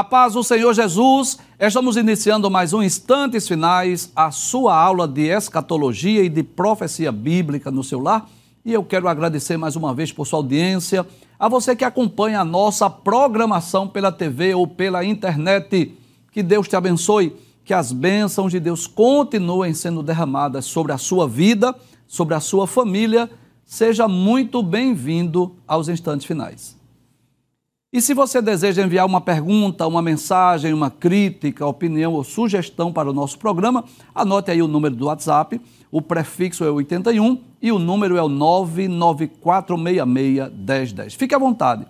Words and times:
A 0.00 0.04
paz 0.04 0.32
do 0.32 0.42
Senhor 0.42 0.72
Jesus, 0.72 1.36
estamos 1.58 1.94
iniciando 1.94 2.50
mais 2.50 2.72
um 2.72 2.82
Instantes 2.82 3.46
Finais, 3.46 4.10
a 4.16 4.30
sua 4.30 4.74
aula 4.74 5.06
de 5.06 5.26
escatologia 5.26 6.22
e 6.22 6.30
de 6.30 6.42
profecia 6.42 7.12
bíblica 7.12 7.70
no 7.70 7.84
seu 7.84 8.00
lar. 8.00 8.26
E 8.64 8.72
eu 8.72 8.82
quero 8.82 9.06
agradecer 9.08 9.58
mais 9.58 9.76
uma 9.76 9.92
vez 9.92 10.10
por 10.10 10.26
sua 10.26 10.38
audiência, 10.38 11.06
a 11.38 11.50
você 11.50 11.76
que 11.76 11.84
acompanha 11.84 12.40
a 12.40 12.44
nossa 12.46 12.88
programação 12.88 13.86
pela 13.86 14.10
TV 14.10 14.54
ou 14.54 14.66
pela 14.66 15.04
internet. 15.04 15.94
Que 16.32 16.42
Deus 16.42 16.66
te 16.66 16.76
abençoe, 16.76 17.36
que 17.62 17.74
as 17.74 17.92
bênçãos 17.92 18.52
de 18.52 18.58
Deus 18.58 18.86
continuem 18.86 19.74
sendo 19.74 20.02
derramadas 20.02 20.64
sobre 20.64 20.92
a 20.92 20.98
sua 20.98 21.28
vida, 21.28 21.76
sobre 22.08 22.34
a 22.34 22.40
sua 22.40 22.66
família. 22.66 23.28
Seja 23.66 24.08
muito 24.08 24.62
bem-vindo 24.62 25.56
aos 25.68 25.90
Instantes 25.90 26.24
Finais. 26.24 26.79
E 27.92 28.00
se 28.00 28.14
você 28.14 28.40
deseja 28.40 28.84
enviar 28.84 29.04
uma 29.04 29.20
pergunta, 29.20 29.84
uma 29.84 30.00
mensagem, 30.00 30.72
uma 30.72 30.92
crítica, 30.92 31.66
opinião 31.66 32.12
ou 32.12 32.22
sugestão 32.22 32.92
para 32.92 33.10
o 33.10 33.12
nosso 33.12 33.36
programa, 33.36 33.84
anote 34.14 34.52
aí 34.52 34.62
o 34.62 34.68
número 34.68 34.94
do 34.94 35.06
WhatsApp, 35.06 35.60
o 35.90 36.00
prefixo 36.00 36.62
é 36.62 36.70
81 36.70 37.40
e 37.60 37.72
o 37.72 37.80
número 37.80 38.16
é 38.16 38.22
o 38.22 38.28
994661010. 38.28 41.16
Fique 41.16 41.34
à 41.34 41.38
vontade 41.38 41.84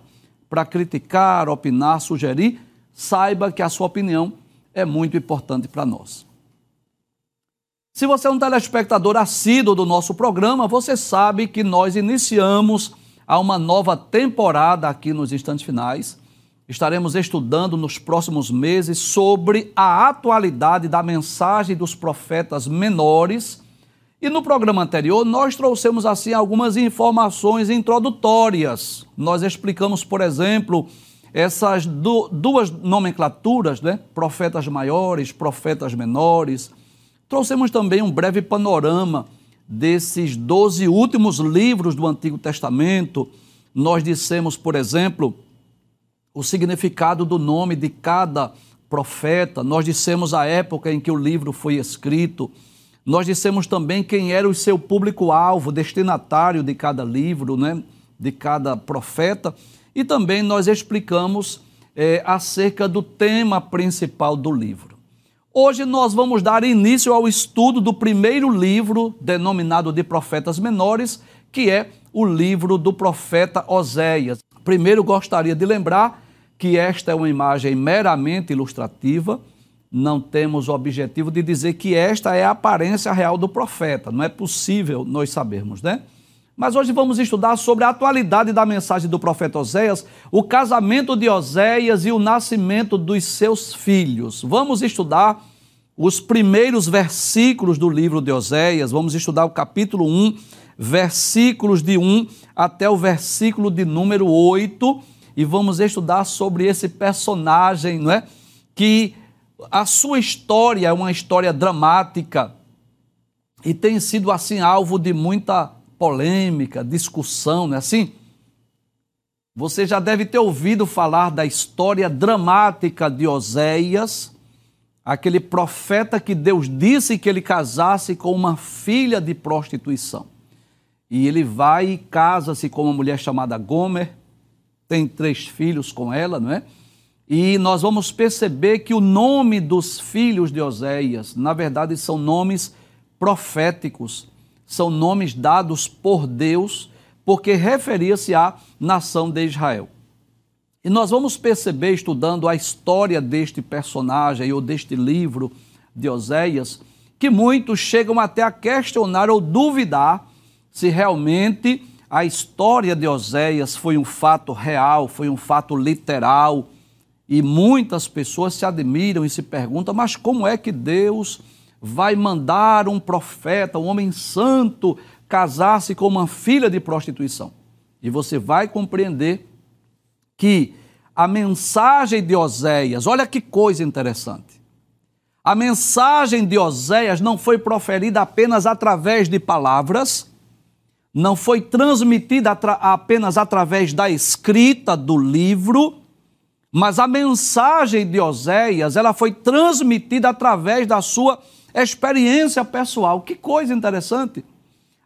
para 0.49 0.65
criticar, 0.65 1.47
opinar, 1.47 2.01
sugerir, 2.01 2.59
saiba 2.91 3.51
que 3.51 3.61
a 3.61 3.69
sua 3.69 3.85
opinião 3.85 4.33
é 4.73 4.83
muito 4.83 5.15
importante 5.15 5.67
para 5.67 5.85
nós. 5.85 6.25
Se 7.93 8.07
você 8.07 8.27
é 8.27 8.31
um 8.31 8.39
telespectador 8.39 9.17
assíduo 9.17 9.75
do 9.75 9.85
nosso 9.85 10.15
programa, 10.15 10.67
você 10.67 10.97
sabe 10.97 11.47
que 11.47 11.63
nós 11.63 11.95
iniciamos 11.95 12.99
a 13.27 13.39
uma 13.39 13.57
nova 13.57 13.95
temporada 13.95 14.89
aqui 14.89 15.13
nos 15.13 15.31
instantes 15.31 15.65
finais. 15.65 16.19
Estaremos 16.67 17.15
estudando 17.15 17.75
nos 17.75 17.97
próximos 17.97 18.49
meses 18.49 18.97
sobre 18.97 19.71
a 19.75 20.07
atualidade 20.07 20.87
da 20.87 21.03
mensagem 21.03 21.75
dos 21.75 21.93
profetas 21.93 22.67
menores. 22.67 23.61
E 24.21 24.29
no 24.29 24.41
programa 24.41 24.83
anterior, 24.83 25.25
nós 25.25 25.55
trouxemos 25.55 26.05
assim 26.05 26.31
algumas 26.31 26.77
informações 26.77 27.69
introdutórias. 27.69 29.05
Nós 29.17 29.41
explicamos, 29.41 30.03
por 30.03 30.21
exemplo, 30.21 30.87
essas 31.33 31.85
duas 31.85 32.69
nomenclaturas, 32.69 33.81
né? 33.81 33.99
profetas 34.13 34.67
maiores, 34.67 35.31
profetas 35.31 35.93
menores. 35.93 36.71
Trouxemos 37.27 37.71
também 37.71 38.01
um 38.01 38.11
breve 38.11 38.41
panorama 38.41 39.25
desses 39.71 40.35
doze 40.35 40.89
últimos 40.89 41.37
livros 41.37 41.95
do 41.95 42.05
Antigo 42.05 42.37
Testamento, 42.37 43.29
nós 43.73 44.03
dissemos, 44.03 44.57
por 44.57 44.75
exemplo, 44.75 45.33
o 46.33 46.43
significado 46.43 47.23
do 47.23 47.39
nome 47.39 47.77
de 47.77 47.87
cada 47.87 48.51
profeta, 48.89 49.63
nós 49.63 49.85
dissemos 49.85 50.33
a 50.33 50.45
época 50.45 50.91
em 50.91 50.99
que 50.99 51.09
o 51.09 51.15
livro 51.15 51.53
foi 51.53 51.75
escrito, 51.75 52.51
nós 53.05 53.25
dissemos 53.25 53.65
também 53.65 54.03
quem 54.03 54.33
era 54.33 54.47
o 54.47 54.53
seu 54.53 54.77
público-alvo, 54.77 55.71
destinatário 55.71 56.61
de 56.61 56.75
cada 56.75 57.05
livro, 57.05 57.55
né, 57.55 57.81
de 58.19 58.31
cada 58.33 58.75
profeta, 58.75 59.55
e 59.95 60.03
também 60.03 60.43
nós 60.43 60.67
explicamos 60.67 61.61
é, 61.95 62.21
acerca 62.25 62.89
do 62.89 63.01
tema 63.01 63.61
principal 63.61 64.35
do 64.35 64.51
livro. 64.51 64.90
Hoje 65.53 65.83
nós 65.83 66.13
vamos 66.13 66.41
dar 66.41 66.63
início 66.63 67.13
ao 67.13 67.27
estudo 67.27 67.81
do 67.81 67.93
primeiro 67.93 68.49
livro, 68.49 69.13
denominado 69.19 69.91
de 69.91 70.01
Profetas 70.01 70.57
Menores, 70.57 71.21
que 71.51 71.69
é 71.69 71.89
o 72.13 72.25
livro 72.25 72.77
do 72.77 72.93
profeta 72.93 73.65
Oséias. 73.67 74.39
Primeiro 74.63 75.03
gostaria 75.03 75.53
de 75.53 75.65
lembrar 75.65 76.23
que 76.57 76.77
esta 76.77 77.11
é 77.11 77.15
uma 77.15 77.27
imagem 77.27 77.75
meramente 77.75 78.53
ilustrativa, 78.53 79.41
não 79.91 80.21
temos 80.21 80.69
o 80.69 80.73
objetivo 80.73 81.29
de 81.29 81.43
dizer 81.43 81.73
que 81.73 81.95
esta 81.95 82.33
é 82.33 82.45
a 82.45 82.51
aparência 82.51 83.11
real 83.11 83.37
do 83.37 83.49
profeta, 83.49 84.09
não 84.09 84.23
é 84.23 84.29
possível 84.29 85.03
nós 85.03 85.31
sabermos, 85.31 85.81
né? 85.81 86.03
Mas 86.61 86.75
hoje 86.75 86.91
vamos 86.91 87.17
estudar 87.17 87.57
sobre 87.57 87.83
a 87.83 87.89
atualidade 87.89 88.53
da 88.53 88.67
mensagem 88.67 89.09
do 89.09 89.17
profeta 89.17 89.57
Oséias, 89.57 90.05
o 90.31 90.43
casamento 90.43 91.15
de 91.15 91.27
Oséias 91.27 92.05
e 92.05 92.11
o 92.11 92.19
nascimento 92.19 92.99
dos 92.99 93.23
seus 93.23 93.73
filhos. 93.73 94.43
Vamos 94.43 94.83
estudar 94.83 95.43
os 95.97 96.19
primeiros 96.19 96.87
versículos 96.87 97.79
do 97.79 97.89
livro 97.89 98.21
de 98.21 98.31
Oséias, 98.31 98.91
vamos 98.91 99.15
estudar 99.15 99.45
o 99.45 99.49
capítulo 99.49 100.05
1, 100.05 100.37
versículos 100.77 101.81
de 101.81 101.97
1 101.97 102.27
até 102.55 102.87
o 102.87 102.95
versículo 102.95 103.71
de 103.71 103.83
número 103.83 104.27
8, 104.27 105.01
e 105.35 105.43
vamos 105.43 105.79
estudar 105.79 106.25
sobre 106.25 106.67
esse 106.67 106.87
personagem, 106.87 107.97
não 107.97 108.11
é? 108.11 108.23
Que 108.75 109.15
a 109.71 109.83
sua 109.87 110.19
história 110.19 110.89
é 110.89 110.93
uma 110.93 111.09
história 111.09 111.51
dramática 111.51 112.53
e 113.65 113.73
tem 113.73 113.99
sido 113.99 114.31
assim 114.31 114.59
alvo 114.59 114.99
de 114.99 115.11
muita 115.11 115.80
polêmica, 116.01 116.83
discussão, 116.83 117.67
não 117.67 117.75
é 117.75 117.77
assim? 117.77 118.13
Você 119.55 119.85
já 119.85 119.99
deve 119.99 120.25
ter 120.25 120.39
ouvido 120.39 120.87
falar 120.87 121.29
da 121.29 121.45
história 121.45 122.09
dramática 122.09 123.07
de 123.07 123.27
Oséias, 123.27 124.35
aquele 125.05 125.39
profeta 125.39 126.19
que 126.19 126.33
Deus 126.33 126.67
disse 126.67 127.19
que 127.19 127.29
ele 127.29 127.39
casasse 127.39 128.15
com 128.15 128.31
uma 128.31 128.57
filha 128.57 129.21
de 129.21 129.35
prostituição. 129.35 130.25
E 131.07 131.27
ele 131.27 131.43
vai 131.43 131.91
e 131.91 131.97
casa-se 131.99 132.67
com 132.67 132.85
uma 132.85 132.93
mulher 132.93 133.19
chamada 133.19 133.55
Gomer, 133.55 134.11
tem 134.87 135.07
três 135.07 135.47
filhos 135.47 135.91
com 135.91 136.11
ela, 136.11 136.39
não 136.39 136.51
é? 136.51 136.63
E 137.27 137.59
nós 137.59 137.83
vamos 137.83 138.11
perceber 138.11 138.79
que 138.79 138.95
o 138.95 138.99
nome 138.99 139.59
dos 139.61 139.99
filhos 139.99 140.51
de 140.51 140.59
Oséias, 140.59 141.35
na 141.35 141.53
verdade, 141.53 141.95
são 141.95 142.17
nomes 142.17 142.73
proféticos 143.19 144.30
são 144.71 144.89
nomes 144.89 145.33
dados 145.33 145.85
por 145.85 146.25
Deus, 146.25 146.89
porque 147.25 147.55
referia-se 147.55 148.33
à 148.33 148.55
nação 148.79 149.29
de 149.29 149.43
Israel. 149.43 149.89
E 150.81 150.89
nós 150.89 151.09
vamos 151.09 151.35
perceber, 151.35 151.91
estudando 151.91 152.47
a 152.47 152.55
história 152.55 153.19
deste 153.19 153.61
personagem 153.61 154.49
ou 154.53 154.61
deste 154.61 154.95
livro 154.95 155.51
de 155.93 156.09
Oséias, 156.09 156.79
que 157.19 157.29
muitos 157.29 157.79
chegam 157.79 158.17
até 158.17 158.43
a 158.43 158.51
questionar 158.51 159.29
ou 159.29 159.41
duvidar 159.41 160.31
se 160.71 160.87
realmente 160.87 161.83
a 162.09 162.23
história 162.23 162.95
de 162.95 163.05
Oséias 163.05 163.75
foi 163.75 163.97
um 163.97 164.05
fato 164.05 164.53
real, 164.53 165.09
foi 165.09 165.27
um 165.27 165.35
fato 165.35 165.75
literal. 165.75 166.69
E 167.27 167.41
muitas 167.41 168.07
pessoas 168.07 168.53
se 168.53 168.65
admiram 168.65 169.25
e 169.25 169.29
se 169.29 169.41
perguntam: 169.41 169.93
mas 169.93 170.15
como 170.15 170.47
é 170.47 170.55
que 170.55 170.71
Deus 170.71 171.41
vai 171.81 172.15
mandar 172.15 172.87
um 172.87 172.99
profeta, 172.99 173.79
um 173.79 173.87
homem 173.87 174.11
santo, 174.11 174.95
casar-se 175.27 175.95
com 175.95 176.07
uma 176.07 176.27
filha 176.27 176.69
de 176.69 176.79
prostituição. 176.79 177.51
E 178.03 178.09
você 178.09 178.37
vai 178.37 178.67
compreender 178.67 179.47
que 180.37 180.75
a 181.15 181.27
mensagem 181.27 182.23
de 182.23 182.35
Oséias, 182.35 183.07
olha 183.07 183.25
que 183.25 183.41
coisa 183.41 183.83
interessante. 183.83 184.61
A 185.43 185.55
mensagem 185.55 186.45
de 186.45 186.57
Oséias 186.57 187.19
não 187.19 187.35
foi 187.35 187.57
proferida 187.57 188.21
apenas 188.21 188.67
através 188.67 189.27
de 189.27 189.39
palavras, 189.39 190.29
não 191.11 191.35
foi 191.35 191.61
transmitida 191.61 192.51
apenas 192.51 193.37
através 193.37 193.91
da 193.91 194.07
escrita 194.07 194.95
do 194.95 195.17
livro, 195.17 195.97
mas 196.71 196.99
a 196.99 197.07
mensagem 197.07 198.09
de 198.09 198.19
Oséias, 198.19 198.95
ela 198.95 199.13
foi 199.13 199.31
transmitida 199.31 200.29
através 200.29 200.87
da 200.87 201.01
sua 201.01 201.41
experiência 201.73 202.63
pessoal. 202.65 203.21
Que 203.21 203.35
coisa 203.35 203.73
interessante. 203.73 204.43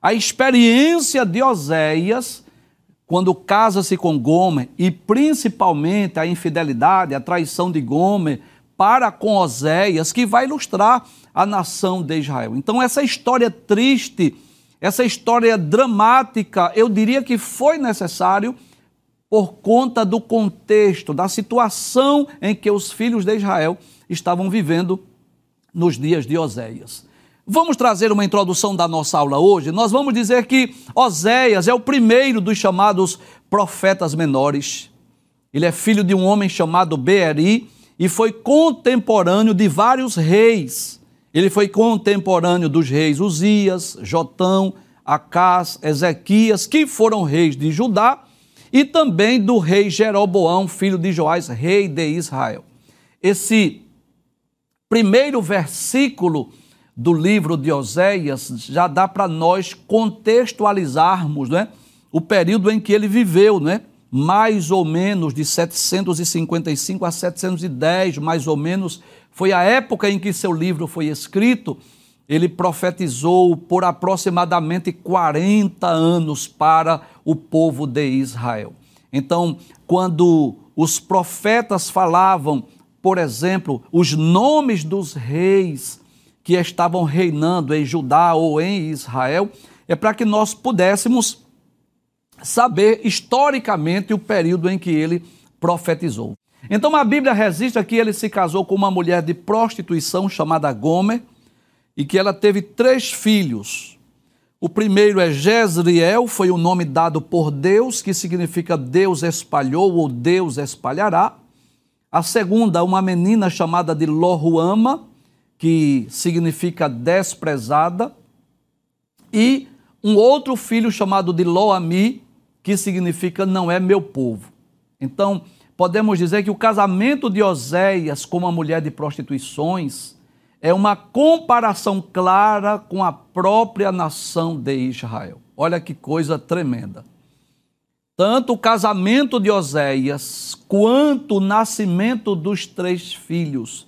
A 0.01 0.13
experiência 0.13 1.25
de 1.25 1.41
Oséias, 1.41 2.43
quando 3.07 3.33
casa-se 3.35 3.97
com 3.97 4.17
Gomer, 4.17 4.69
e 4.77 4.89
principalmente 4.89 6.19
a 6.19 6.25
infidelidade, 6.25 7.13
a 7.13 7.19
traição 7.19 7.71
de 7.71 7.81
Gomer 7.81 8.41
para 8.77 9.11
com 9.11 9.35
Oséias, 9.35 10.11
que 10.11 10.25
vai 10.25 10.45
ilustrar 10.45 11.05
a 11.33 11.45
nação 11.45 12.01
de 12.01 12.19
Israel. 12.19 12.55
Então, 12.55 12.81
essa 12.81 13.01
história 13.03 13.49
triste, 13.49 14.35
essa 14.79 15.03
história 15.03 15.57
dramática, 15.57 16.71
eu 16.75 16.87
diria 16.89 17.23
que 17.23 17.37
foi 17.37 17.77
necessário 17.77 18.55
por 19.29 19.53
conta 19.55 20.05
do 20.05 20.21
contexto, 20.21 21.13
da 21.13 21.27
situação 21.27 22.27
em 22.41 22.55
que 22.55 22.69
os 22.69 22.91
filhos 22.91 23.25
de 23.25 23.35
Israel 23.35 23.77
estavam 24.09 24.49
vivendo 24.49 25.03
nos 25.75 25.99
dias 25.99 26.25
de 26.25 26.37
Oséias. 26.37 27.05
Vamos 27.45 27.75
trazer 27.75 28.11
uma 28.11 28.23
introdução 28.23 28.75
da 28.75 28.87
nossa 28.87 29.19
aula 29.19 29.37
hoje. 29.37 29.71
Nós 29.71 29.91
vamos 29.91 30.13
dizer 30.13 30.45
que 30.45 30.73
Oséias 30.95 31.67
é 31.67 31.73
o 31.73 31.79
primeiro 31.79 32.39
dos 32.39 32.57
chamados 32.57 33.19
profetas 33.49 34.15
menores. 34.15 34.89
Ele 35.53 35.65
é 35.65 35.71
filho 35.71 36.03
de 36.03 36.15
um 36.15 36.23
homem 36.23 36.49
chamado 36.49 36.97
Beeri 36.97 37.69
e 37.99 38.09
foi 38.09 38.31
contemporâneo 38.31 39.53
de 39.53 39.67
vários 39.67 40.15
reis. 40.15 40.99
Ele 41.33 41.49
foi 41.49 41.67
contemporâneo 41.67 42.69
dos 42.69 42.89
reis 42.89 43.19
Uzias, 43.19 43.97
Jotão, 44.01 44.73
Acás, 45.05 45.77
Ezequias, 45.83 46.65
que 46.65 46.87
foram 46.87 47.21
reis 47.21 47.55
de 47.55 47.71
Judá, 47.71 48.23
e 48.73 48.83
também 48.83 49.39
do 49.39 49.59
rei 49.59 49.89
Jeroboão, 49.89 50.67
filho 50.67 50.97
de 50.97 51.11
Joás, 51.11 51.47
rei 51.47 51.87
de 51.87 52.07
Israel. 52.07 52.63
esse 53.21 53.84
primeiro 54.89 55.41
versículo 55.41 56.51
do 56.95 57.13
livro 57.13 57.57
de 57.57 57.71
Oséias 57.71 58.53
já 58.69 58.87
dá 58.87 59.07
para 59.07 59.27
nós 59.27 59.73
contextualizarmos 59.73 61.49
né, 61.49 61.69
o 62.11 62.21
período 62.21 62.71
em 62.71 62.79
que 62.79 62.93
ele 62.93 63.07
viveu, 63.07 63.59
né? 63.59 63.81
mais 64.09 64.71
ou 64.71 64.85
menos 64.85 65.33
de 65.33 65.43
755 65.43 67.03
a 67.03 67.11
710, 67.11 68.17
mais 68.19 68.47
ou 68.47 68.55
menos, 68.55 69.01
foi 69.29 69.51
a 69.51 69.61
época 69.61 70.09
em 70.09 70.17
que 70.17 70.31
seu 70.31 70.53
livro 70.53 70.87
foi 70.87 71.07
escrito. 71.07 71.77
Ele 72.29 72.47
profetizou 72.47 73.57
por 73.57 73.83
aproximadamente 73.83 74.93
40 74.93 75.85
anos 75.85 76.47
para 76.47 77.01
o 77.25 77.35
povo 77.35 77.85
de 77.85 78.07
Israel. 78.07 78.71
Então, 79.11 79.57
quando 79.85 80.55
os 80.75 80.97
profetas 80.97 81.89
falavam, 81.89 82.63
por 83.05 83.19
exemplo, 83.19 83.83
os 83.91 84.13
nomes 84.13 84.83
dos 84.83 85.13
reis 85.13 86.01
que 86.43 86.53
estavam 86.53 87.03
reinando 87.03 87.71
em 87.75 87.85
Judá 87.85 88.33
ou 88.33 88.59
em 88.59 88.89
Israel, 88.89 89.47
é 89.87 89.95
para 89.95 90.11
que 90.11 90.25
nós 90.25 90.55
pudéssemos 90.55 91.45
saber 92.41 93.01
historicamente 93.03 94.11
o 94.11 94.17
período 94.17 94.67
em 94.71 94.79
que 94.79 94.89
ele 94.89 95.23
profetizou. 95.59 96.33
Então 96.67 96.95
a 96.95 97.03
Bíblia 97.03 97.31
registra 97.31 97.83
que 97.83 97.95
ele 97.95 98.11
se 98.11 98.27
casou 98.27 98.65
com 98.65 98.73
uma 98.73 98.89
mulher 98.89 99.21
de 99.21 99.35
prostituição 99.35 100.27
chamada 100.27 100.73
Gomer 100.73 101.21
e 101.95 102.03
que 102.03 102.17
ela 102.17 102.33
teve 102.33 102.59
três 102.59 103.13
filhos. 103.13 103.99
O 104.59 104.67
primeiro 104.67 105.19
é 105.19 105.31
Jezreel, 105.31 106.25
foi 106.25 106.49
o 106.49 106.57
nome 106.57 106.83
dado 106.83 107.21
por 107.21 107.51
Deus, 107.51 108.01
que 108.01 108.15
significa 108.15 108.75
Deus 108.75 109.21
espalhou 109.21 109.93
ou 109.93 110.09
Deus 110.09 110.57
espalhará. 110.57 111.44
A 112.15 112.23
segunda, 112.23 112.81
uma 112.81 113.01
menina 113.01 113.49
chamada 113.49 113.93
de 113.93 114.05
Lohuama, 114.05 115.03
que 115.57 116.07
significa 116.09 116.87
desprezada. 116.87 118.15
E 119.33 119.67
um 120.01 120.15
outro 120.15 120.55
filho 120.55 120.89
chamado 120.89 121.33
de 121.33 121.43
Loami, 121.43 122.23
que 122.63 122.77
significa 122.77 123.45
não 123.45 123.69
é 123.69 123.81
meu 123.81 124.01
povo. 124.01 124.49
Então, 124.97 125.41
podemos 125.75 126.17
dizer 126.17 126.41
que 126.41 126.49
o 126.49 126.55
casamento 126.55 127.29
de 127.29 127.43
Oséias 127.43 128.25
com 128.25 128.37
uma 128.37 128.49
mulher 128.49 128.79
de 128.79 128.91
prostituições 128.91 130.15
é 130.61 130.73
uma 130.73 130.95
comparação 130.95 132.01
clara 132.01 132.79
com 132.79 133.03
a 133.03 133.11
própria 133.11 133.91
nação 133.91 134.55
de 134.55 134.73
Israel. 134.73 135.41
Olha 135.57 135.81
que 135.81 135.93
coisa 135.93 136.39
tremenda. 136.39 137.03
Tanto 138.17 138.53
o 138.53 138.57
casamento 138.57 139.39
de 139.39 139.51
Oséias 139.51 140.55
quanto 140.69 141.35
o 141.35 141.39
nascimento 141.41 142.33
dos 142.33 142.65
três 142.65 143.13
filhos 143.13 143.85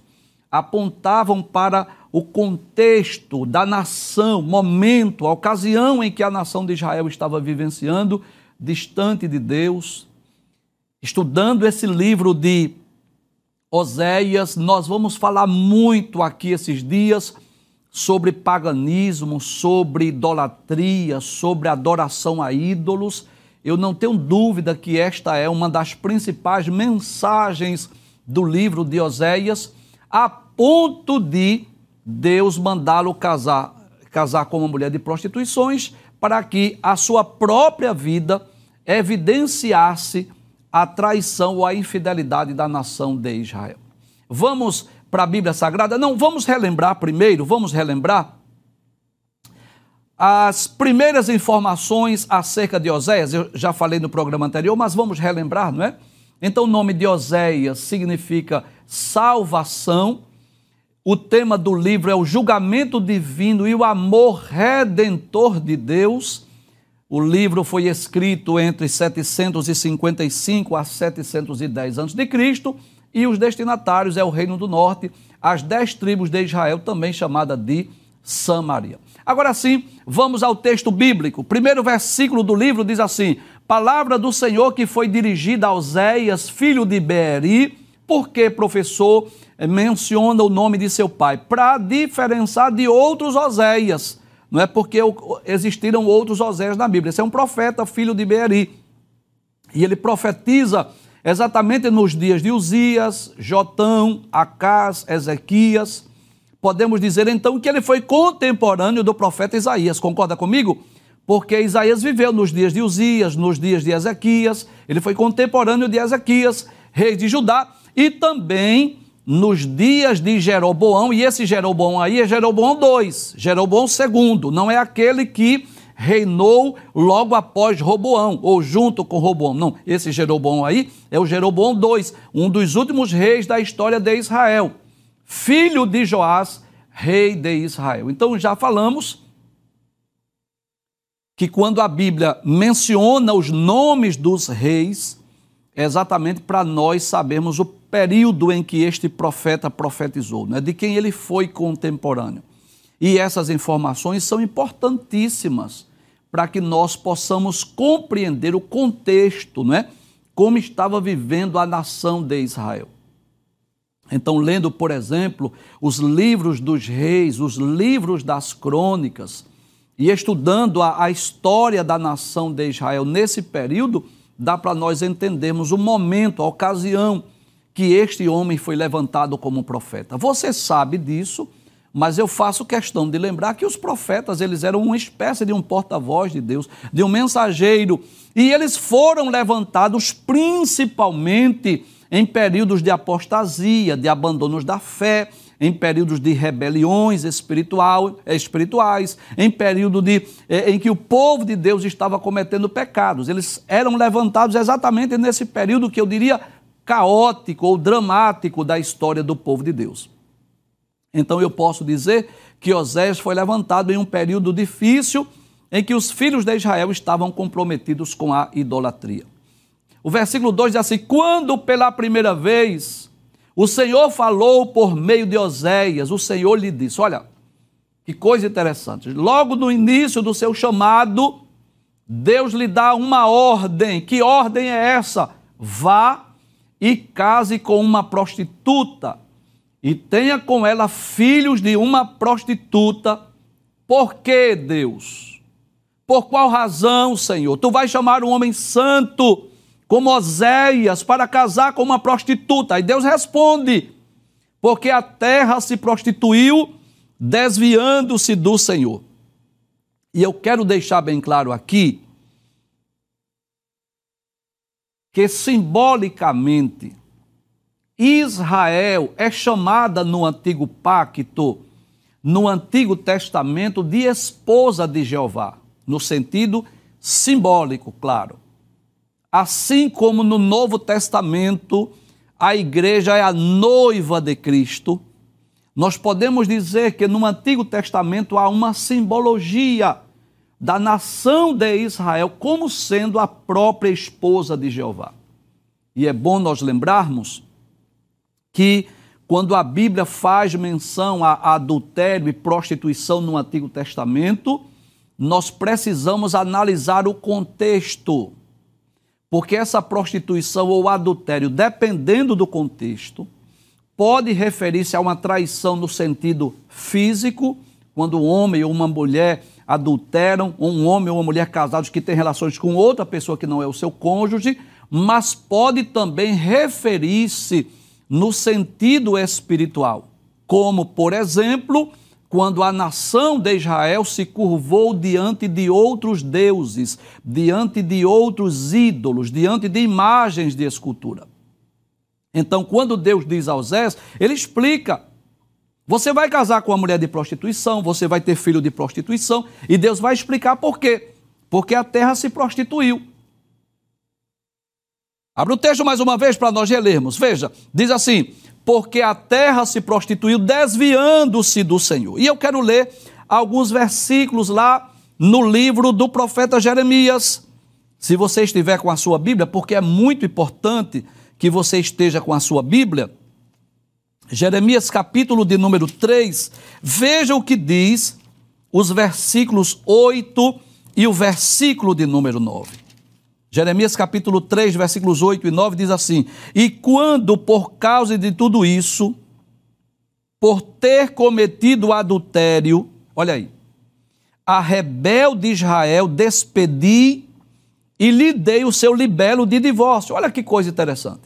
apontavam 0.51 1.41
para 1.41 1.87
o 2.11 2.21
contexto 2.21 3.45
da 3.45 3.65
nação, 3.65 4.41
momento, 4.41 5.27
a 5.27 5.31
ocasião 5.31 6.03
em 6.03 6.11
que 6.11 6.23
a 6.23 6.31
nação 6.31 6.65
de 6.65 6.73
Israel 6.73 7.07
estava 7.07 7.39
vivenciando 7.39 8.21
distante 8.59 9.27
de 9.27 9.39
Deus, 9.39 10.07
estudando 11.01 11.65
esse 11.65 11.85
livro 11.85 12.33
de 12.33 12.71
Oséias, 13.69 14.55
nós 14.55 14.87
vamos 14.87 15.15
falar 15.15 15.45
muito 15.45 16.21
aqui 16.21 16.51
esses 16.51 16.83
dias 16.83 17.35
sobre 17.89 18.31
paganismo, 18.31 19.39
sobre 19.39 20.07
idolatria, 20.07 21.19
sobre 21.19 21.67
adoração 21.67 22.41
a 22.41 22.51
ídolos. 22.51 23.25
Eu 23.63 23.77
não 23.77 23.93
tenho 23.93 24.17
dúvida 24.17 24.75
que 24.75 24.99
esta 24.99 25.35
é 25.35 25.49
uma 25.49 25.69
das 25.69 25.93
principais 25.93 26.67
mensagens 26.67 27.89
do 28.25 28.43
livro 28.43 28.83
de 28.83 28.99
Oséias, 28.99 29.73
a 30.09 30.29
ponto 30.29 31.19
de 31.19 31.65
Deus 32.05 32.57
mandá-lo 32.57 33.13
casar, 33.13 33.73
casar 34.11 34.45
com 34.45 34.59
uma 34.59 34.67
mulher 34.67 34.89
de 34.89 34.99
prostituições 34.99 35.93
para 36.19 36.41
que 36.43 36.79
a 36.81 36.95
sua 36.95 37.23
própria 37.23 37.93
vida 37.93 38.41
evidenciasse 38.85 40.29
a 40.71 40.87
traição 40.87 41.57
ou 41.57 41.65
a 41.65 41.73
infidelidade 41.73 42.53
da 42.53 42.67
nação 42.67 43.15
de 43.15 43.33
Israel. 43.35 43.77
Vamos 44.29 44.87
para 45.09 45.23
a 45.23 45.27
Bíblia 45.27 45.53
Sagrada? 45.53 45.97
Não, 45.97 46.17
vamos 46.17 46.45
relembrar 46.45 46.95
primeiro, 46.95 47.45
vamos 47.45 47.71
relembrar 47.71 48.36
as 50.17 50.65
primeiras 50.65 51.29
informações 51.29 52.25
acerca 52.29 52.79
de 52.79 52.89
Oséias. 52.89 53.33
Eu 53.33 53.49
já 53.53 53.71
falei 53.71 53.99
no 53.99 54.09
programa 54.09 54.45
anterior, 54.45 54.75
mas 54.75 54.95
vamos 54.95 55.19
relembrar, 55.19 55.71
não 55.71 55.83
é? 55.83 55.95
Então, 56.41 56.63
o 56.63 56.67
nome 56.67 56.93
de 56.93 57.05
Oséias 57.05 57.79
significa 57.79 58.63
salvação 58.85 60.23
o 61.09 61.15
tema 61.15 61.57
do 61.57 61.73
livro 61.73 62.11
é 62.11 62.15
o 62.15 62.25
julgamento 62.25 62.99
divino 62.99 63.65
e 63.65 63.73
o 63.73 63.85
amor 63.85 64.43
redentor 64.49 65.57
de 65.57 65.77
Deus. 65.77 66.45
O 67.09 67.21
livro 67.21 67.63
foi 67.63 67.85
escrito 67.85 68.59
entre 68.59 68.89
755 68.89 70.75
a 70.75 70.83
710 70.83 71.97
a.C. 71.97 72.29
e 73.13 73.25
os 73.25 73.39
destinatários 73.39 74.17
é 74.17 74.23
o 74.25 74.29
Reino 74.29 74.57
do 74.57 74.67
Norte, 74.67 75.09
as 75.41 75.63
dez 75.63 75.93
tribos 75.93 76.29
de 76.29 76.43
Israel, 76.43 76.79
também 76.79 77.13
chamada 77.13 77.55
de 77.55 77.89
Samaria. 78.21 78.99
Agora 79.27 79.53
sim, 79.53 79.83
vamos 80.05 80.41
ao 80.41 80.55
texto 80.55 80.89
bíblico. 80.89 81.43
Primeiro 81.43 81.83
versículo 81.83 82.41
do 82.41 82.55
livro 82.55 82.85
diz 82.85 82.97
assim: 82.97 83.35
Palavra 83.67 84.17
do 84.17 84.31
Senhor 84.31 84.71
que 84.71 84.85
foi 84.85 85.05
dirigida 85.05 85.67
a 85.67 85.73
Oséias, 85.73 86.47
filho 86.47 86.85
de 86.85 86.97
Beeri, 86.97 87.77
porque 88.07 88.49
professor 88.49 89.27
menciona 89.67 90.41
o 90.41 90.47
nome 90.47 90.77
de 90.77 90.89
seu 90.89 91.09
pai, 91.09 91.37
para 91.37 91.77
diferenciar 91.77 92.73
de 92.73 92.87
outros 92.87 93.35
Oséias. 93.35 94.17
Não 94.49 94.61
é 94.61 94.65
porque 94.65 94.99
existiram 95.45 96.05
outros 96.05 96.39
Oséias 96.39 96.77
na 96.77 96.87
Bíblia. 96.87 97.09
Esse 97.09 97.19
é 97.19 97.23
um 97.23 97.29
profeta, 97.29 97.85
filho 97.85 98.15
de 98.15 98.23
Beeri. 98.23 98.79
E 99.75 99.83
ele 99.83 99.97
profetiza 99.97 100.87
exatamente 101.21 101.89
nos 101.89 102.15
dias 102.15 102.41
de 102.41 102.49
Uzias, 102.49 103.33
Jotão, 103.37 104.21
Acás, 104.31 105.05
Ezequias. 105.09 106.06
Podemos 106.67 106.99
dizer 106.99 107.29
então 107.29 107.57
que 107.61 107.69
ele 107.69 107.79
foi 107.79 108.01
contemporâneo 108.01 109.01
do 109.01 109.13
profeta 109.13 109.55
Isaías. 109.55 110.01
Concorda 110.01 110.35
comigo? 110.35 110.83
Porque 111.25 111.57
Isaías 111.61 112.03
viveu 112.03 112.33
nos 112.33 112.51
dias 112.51 112.73
de 112.73 112.81
Uzias, 112.81 113.37
nos 113.37 113.57
dias 113.57 113.85
de 113.85 113.91
Ezequias. 113.91 114.67
Ele 114.85 114.99
foi 114.99 115.15
contemporâneo 115.15 115.87
de 115.87 115.97
Ezequias, 115.97 116.67
rei 116.91 117.15
de 117.15 117.29
Judá, 117.29 117.73
e 117.95 118.11
também 118.11 118.97
nos 119.25 119.65
dias 119.65 120.19
de 120.19 120.41
Jeroboão, 120.41 121.13
e 121.13 121.23
esse 121.23 121.45
Jeroboão 121.45 122.01
aí 122.01 122.19
é 122.19 122.27
Jeroboão 122.27 122.77
II, 122.77 123.11
Jeroboão 123.37 123.85
II, 123.85 124.51
não 124.51 124.69
é 124.69 124.75
aquele 124.75 125.25
que 125.25 125.65
reinou 125.95 126.75
logo 126.93 127.33
após 127.33 127.79
Roboão, 127.79 128.39
ou 128.43 128.61
junto 128.61 129.05
com 129.05 129.19
Roboão. 129.19 129.53
Não, 129.53 129.75
esse 129.87 130.11
Jeroboão 130.11 130.65
aí 130.65 130.89
é 131.09 131.17
o 131.17 131.25
Jeroboão 131.25 131.71
II, 131.73 132.11
um 132.33 132.49
dos 132.49 132.75
últimos 132.75 133.13
reis 133.13 133.47
da 133.47 133.57
história 133.57 134.01
de 134.01 134.17
Israel, 134.17 134.73
filho 135.27 135.85
de 135.85 136.05
Joás, 136.05 136.63
rei 136.89 137.35
de 137.35 137.53
Israel. 137.57 138.09
Então 138.09 138.39
já 138.39 138.55
falamos 138.55 139.21
que 141.35 141.49
quando 141.49 141.81
a 141.81 141.87
Bíblia 141.87 142.39
menciona 142.43 143.33
os 143.33 143.51
nomes 143.51 144.15
dos 144.15 144.47
reis, 144.47 145.19
é 145.75 145.83
exatamente 145.83 146.41
para 146.41 146.63
nós 146.63 147.03
sabermos 147.03 147.59
o 147.59 147.65
período 147.65 148.51
em 148.51 148.63
que 148.63 148.81
este 148.81 149.07
profeta 149.09 149.69
profetizou, 149.69 150.47
né, 150.47 150.61
de 150.61 150.73
quem 150.73 150.95
ele 150.95 151.11
foi 151.11 151.47
contemporâneo. 151.47 152.41
E 152.99 153.19
essas 153.19 153.49
informações 153.49 154.23
são 154.23 154.41
importantíssimas 154.41 155.85
para 156.31 156.47
que 156.47 156.59
nós 156.59 156.95
possamos 156.95 157.63
compreender 157.63 158.55
o 158.55 158.61
contexto, 158.61 159.63
não 159.63 159.75
é? 159.75 159.87
Como 160.33 160.57
estava 160.57 160.99
vivendo 160.99 161.59
a 161.59 161.65
nação 161.65 162.23
de 162.23 162.41
Israel. 162.41 162.87
Então, 164.11 164.37
lendo, 164.37 164.71
por 164.71 164.91
exemplo, 164.91 165.51
os 165.81 165.97
livros 165.97 166.59
dos 166.59 166.87
reis, 166.87 167.39
os 167.39 167.55
livros 167.55 168.23
das 168.23 168.53
crônicas, 168.53 169.45
e 169.97 170.09
estudando 170.09 170.81
a, 170.81 171.03
a 171.03 171.11
história 171.11 171.83
da 171.83 171.97
nação 171.97 172.53
de 172.53 172.69
Israel 172.69 173.03
nesse 173.03 173.41
período, 173.41 174.05
dá 174.37 174.57
para 174.57 174.75
nós 174.75 175.01
entendermos 175.01 175.71
o 175.71 175.77
momento, 175.77 176.41
a 176.41 176.47
ocasião 176.47 177.23
que 177.73 177.93
este 177.93 178.27
homem 178.27 178.57
foi 178.57 178.75
levantado 178.75 179.37
como 179.37 179.63
profeta. 179.63 180.17
Você 180.17 180.53
sabe 180.53 180.97
disso, 180.97 181.47
mas 181.93 182.17
eu 182.17 182.27
faço 182.27 182.65
questão 182.65 183.09
de 183.09 183.17
lembrar 183.17 183.55
que 183.55 183.65
os 183.65 183.75
profetas, 183.75 184.39
eles 184.39 184.63
eram 184.63 184.81
uma 184.81 184.95
espécie 184.95 185.45
de 185.45 185.53
um 185.53 185.61
porta-voz 185.61 186.31
de 186.31 186.41
Deus, 186.41 186.69
de 186.93 187.03
um 187.03 187.07
mensageiro, 187.07 188.03
e 188.35 188.51
eles 188.51 188.77
foram 188.77 189.29
levantados 189.29 190.11
principalmente 190.13 191.85
em 192.11 192.25
períodos 192.25 192.81
de 192.81 192.89
apostasia, 192.89 193.97
de 193.97 194.07
abandonos 194.07 194.63
da 194.63 194.79
fé, 194.79 195.29
em 195.59 195.73
períodos 195.73 196.19
de 196.19 196.33
rebeliões 196.33 197.23
espiritual, 197.23 198.19
espirituais, 198.25 199.17
em 199.37 199.49
período 199.49 200.01
de, 200.01 200.27
eh, 200.47 200.71
em 200.71 200.79
que 200.79 200.89
o 200.89 200.95
povo 200.95 201.43
de 201.43 201.55
Deus 201.55 201.83
estava 201.83 202.19
cometendo 202.19 202.69
pecados. 202.69 203.27
Eles 203.27 203.63
eram 203.67 203.95
levantados 203.95 204.55
exatamente 204.55 205.17
nesse 205.17 205.45
período 205.45 205.89
que 205.89 205.99
eu 205.99 206.05
diria 206.05 206.39
caótico 206.85 207.67
ou 207.67 207.77
dramático 207.77 208.63
da 208.63 208.77
história 208.79 209.23
do 209.23 209.35
povo 209.35 209.63
de 209.63 209.73
Deus. 209.73 210.09
Então 211.13 211.41
eu 211.41 211.49
posso 211.49 211.83
dizer 211.83 212.29
que 212.59 212.73
Osés 212.73 213.19
foi 213.19 213.33
levantado 213.33 213.91
em 213.91 213.97
um 213.97 214.05
período 214.05 214.53
difícil 214.53 215.27
em 215.71 215.83
que 215.83 215.93
os 215.93 216.11
filhos 216.11 216.45
de 216.45 216.55
Israel 216.55 216.91
estavam 216.91 217.31
comprometidos 217.31 218.13
com 218.13 218.33
a 218.33 218.49
idolatria. 218.53 219.25
O 220.07 220.09
versículo 220.09 220.53
2 220.53 220.71
diz 220.71 220.79
assim: 220.79 220.99
Quando 220.99 221.57
pela 221.57 221.91
primeira 221.91 222.33
vez 222.33 223.11
o 223.53 223.67
Senhor 223.67 224.09
falou 224.09 224.67
por 224.67 224.95
meio 224.95 225.25
de 225.25 225.37
Oséias, 225.37 226.11
o 226.11 226.17
Senhor 226.17 226.55
lhe 226.55 226.71
disse: 226.71 227.01
Olha, 227.01 227.25
que 228.05 228.13
coisa 228.13 228.47
interessante. 228.47 229.09
Logo 229.09 229.57
no 229.57 229.69
início 229.69 230.21
do 230.21 230.33
seu 230.33 230.53
chamado, 230.53 231.41
Deus 232.07 232.53
lhe 232.53 232.69
dá 232.69 232.95
uma 232.95 233.27
ordem. 233.27 233.99
Que 233.99 234.21
ordem 234.21 234.71
é 234.71 234.91
essa? 234.91 235.31
Vá 235.59 236.27
e 236.79 236.95
case 236.95 237.59
com 237.59 237.77
uma 237.81 238.01
prostituta 238.01 239.19
e 239.83 239.93
tenha 239.93 240.39
com 240.39 240.65
ela 240.65 240.87
filhos 240.87 241.59
de 241.59 241.75
uma 241.75 242.05
prostituta. 242.05 243.23
Por 243.85 244.13
que, 244.13 244.55
Deus? 244.55 245.41
Por 246.07 246.29
qual 246.29 246.47
razão, 246.47 247.17
Senhor? 247.17 247.57
Tu 247.57 247.69
vais 247.69 247.91
chamar 247.91 248.23
um 248.23 248.29
homem 248.29 248.53
santo 248.53 249.49
como 249.87 250.13
Oséias 250.13 251.03
para 251.03 251.27
casar 251.27 251.73
com 251.73 251.83
uma 251.83 251.99
prostituta. 251.99 252.79
E 252.79 252.83
Deus 252.83 253.03
responde: 253.03 253.91
porque 254.61 254.89
a 254.89 255.01
terra 255.01 255.61
se 255.61 255.77
prostituiu, 255.77 256.75
desviando-se 257.19 258.35
do 258.35 258.57
Senhor. 258.57 259.01
E 260.13 260.21
eu 260.23 260.33
quero 260.33 260.65
deixar 260.65 261.01
bem 261.01 261.21
claro 261.21 261.51
aqui 261.51 262.01
que 265.11 265.27
simbolicamente 265.27 266.95
Israel 267.97 269.13
é 269.17 269.31
chamada 269.31 270.03
no 270.03 270.25
antigo 270.25 270.67
pacto, 270.67 271.59
no 272.21 272.47
Antigo 272.47 272.95
Testamento, 272.95 273.81
de 273.81 273.99
esposa 273.99 274.87
de 274.87 275.03
Jeová, 275.03 275.57
no 275.87 275.99
sentido 275.99 276.63
simbólico, 276.99 277.91
claro. 277.99 278.37
Assim 279.39 279.87
como 279.87 280.23
no 280.23 280.39
Novo 280.39 280.79
Testamento, 280.79 281.91
a 282.39 282.55
igreja 282.55 283.15
é 283.15 283.21
a 283.21 283.31
noiva 283.31 284.19
de 284.19 284.35
Cristo, 284.35 284.99
nós 285.75 285.95
podemos 285.95 286.47
dizer 286.47 286.93
que 286.93 287.07
no 287.07 287.23
Antigo 287.23 287.63
Testamento 287.63 288.35
há 288.39 288.49
uma 288.49 288.73
simbologia 288.73 289.99
da 290.59 290.79
nação 290.79 291.53
de 291.53 291.77
Israel 291.77 292.31
como 292.31 292.67
sendo 292.67 293.19
a 293.19 293.27
própria 293.27 293.91
esposa 293.91 294.57
de 294.57 294.71
Jeová. 294.71 295.13
E 295.95 296.07
é 296.07 296.13
bom 296.13 296.39
nós 296.39 296.63
lembrarmos 296.63 297.43
que 298.51 298.87
quando 299.27 299.53
a 299.53 299.63
Bíblia 299.63 300.05
faz 300.05 300.55
menção 300.55 301.23
a 301.23 301.53
adultério 301.53 302.27
e 302.27 302.33
prostituição 302.33 303.21
no 303.21 303.37
Antigo 303.37 303.69
Testamento, 303.69 304.61
nós 305.15 305.51
precisamos 305.51 306.33
analisar 306.33 307.07
o 307.07 307.13
contexto. 307.13 308.33
Porque 309.29 309.55
essa 309.55 309.81
prostituição 309.81 310.69
ou 310.69 310.87
adultério, 310.87 311.49
dependendo 311.49 312.35
do 312.35 312.47
contexto, 312.47 313.27
pode 313.95 314.31
referir-se 314.31 314.95
a 314.95 314.99
uma 315.01 315.15
traição 315.15 315.75
no 315.75 315.87
sentido 315.87 316.55
físico, 316.69 317.57
quando 317.93 318.19
um 318.19 318.25
homem 318.25 318.63
ou 318.63 318.71
uma 318.71 318.87
mulher 318.87 319.43
adulteram, 319.67 320.53
ou 320.57 320.71
um 320.71 320.87
homem 320.87 321.09
ou 321.09 321.17
uma 321.17 321.23
mulher 321.23 321.49
casados 321.49 321.89
que 321.89 321.99
têm 321.99 322.15
relações 322.15 322.57
com 322.57 322.75
outra 322.75 323.05
pessoa 323.05 323.37
que 323.37 323.47
não 323.47 323.61
é 323.61 323.67
o 323.67 323.73
seu 323.73 323.91
cônjuge, 323.91 324.57
mas 324.89 325.35
pode 325.35 325.83
também 325.83 326.33
referir-se 326.33 327.67
no 328.09 328.31
sentido 328.31 329.17
espiritual, 329.17 330.07
como, 330.45 330.85
por 330.85 331.11
exemplo, 331.11 331.91
quando 332.29 332.61
a 332.61 332.71
nação 332.71 333.39
de 333.39 333.55
Israel 333.55 334.03
se 334.03 334.25
curvou 334.25 334.93
diante 334.93 335.47
de 335.47 335.69
outros 335.69 336.21
deuses, 336.21 336.99
diante 337.23 337.81
de 337.81 338.05
outros 338.05 338.73
ídolos, 338.73 339.31
diante 339.31 339.69
de 339.69 339.79
imagens 339.79 340.55
de 340.55 340.65
escultura. 340.65 341.27
Então, 342.33 342.63
quando 342.63 342.97
Deus 342.97 343.25
diz 343.25 343.47
a 343.47 343.55
Osés, 343.55 343.97
ele 344.19 344.33
explica: 344.33 345.03
você 345.87 346.11
vai 346.11 346.29
casar 346.29 346.61
com 346.61 346.71
uma 346.71 346.77
mulher 346.77 346.99
de 346.99 347.07
prostituição, 347.07 347.81
você 347.81 348.07
vai 348.07 348.19
ter 348.19 348.35
filho 348.35 348.61
de 348.61 348.69
prostituição, 348.69 349.45
e 349.69 349.77
Deus 349.77 349.99
vai 349.99 350.13
explicar 350.13 350.57
por 350.57 350.79
quê. 350.79 351.13
Porque 351.49 351.73
a 351.73 351.83
terra 351.83 352.13
se 352.13 352.29
prostituiu. 352.29 353.01
Abra 355.33 355.53
o 355.53 355.57
texto 355.57 355.85
mais 355.85 355.99
uma 355.99 356.17
vez 356.17 356.35
para 356.35 356.51
nós 356.51 356.69
relermos. 356.69 357.17
Veja, 357.17 357.51
diz 357.73 357.89
assim: 357.89 358.33
porque 358.67 359.01
a 359.01 359.15
terra 359.15 359.65
se 359.65 359.79
prostituiu 359.79 360.37
desviando-se 360.37 361.63
do 361.63 361.79
Senhor. 361.79 362.19
E 362.19 362.25
eu 362.25 362.35
quero 362.35 362.59
ler 362.59 362.89
alguns 363.29 363.71
versículos 363.71 364.49
lá 364.49 364.93
no 365.17 365.49
livro 365.49 365.93
do 365.93 366.09
profeta 366.09 366.59
Jeremias. 366.59 367.47
Se 367.97 368.17
você 368.17 368.43
estiver 368.43 368.77
com 368.77 368.91
a 368.91 368.97
sua 368.97 369.17
Bíblia, 369.17 369.47
porque 369.47 369.73
é 369.73 369.79
muito 369.79 370.25
importante 370.25 371.05
que 371.39 371.49
você 371.49 371.79
esteja 371.79 372.19
com 372.19 372.33
a 372.33 372.41
sua 372.41 372.61
Bíblia. 372.61 373.09
Jeremias 374.29 374.89
capítulo 374.89 375.45
de 375.45 375.57
número 375.57 375.87
3, 375.87 376.51
veja 376.83 377.37
o 377.37 377.41
que 377.41 377.55
diz 377.55 378.19
os 378.69 378.91
versículos 378.91 379.81
8 379.85 380.59
e 380.97 381.07
o 381.07 381.13
versículo 381.13 381.95
de 381.95 382.05
número 382.05 382.37
9. 382.37 382.86
Jeremias 383.49 383.95
capítulo 383.95 384.41
3, 384.41 384.75
versículos 384.75 385.21
8 385.21 385.47
e 385.47 385.51
9 385.51 385.75
diz 385.75 385.89
assim: 385.89 386.25
E 386.53 386.69
quando 386.69 387.37
por 387.37 387.73
causa 387.73 388.17
de 388.17 388.31
tudo 388.31 388.65
isso, 388.65 389.15
por 390.39 390.61
ter 390.61 391.11
cometido 391.11 391.93
adultério, 391.93 392.89
olha 393.15 393.33
aí, 393.33 393.49
a 394.45 394.59
rebelde 394.59 395.49
Israel 395.49 396.07
despedi 396.07 397.23
e 397.99 398.11
lhe 398.11 398.31
dei 398.33 398.63
o 398.63 398.71
seu 398.71 398.93
libelo 398.93 399.45
de 399.45 399.59
divórcio. 399.59 400.15
Olha 400.15 400.29
que 400.29 400.43
coisa 400.43 400.69
interessante. 400.69 401.21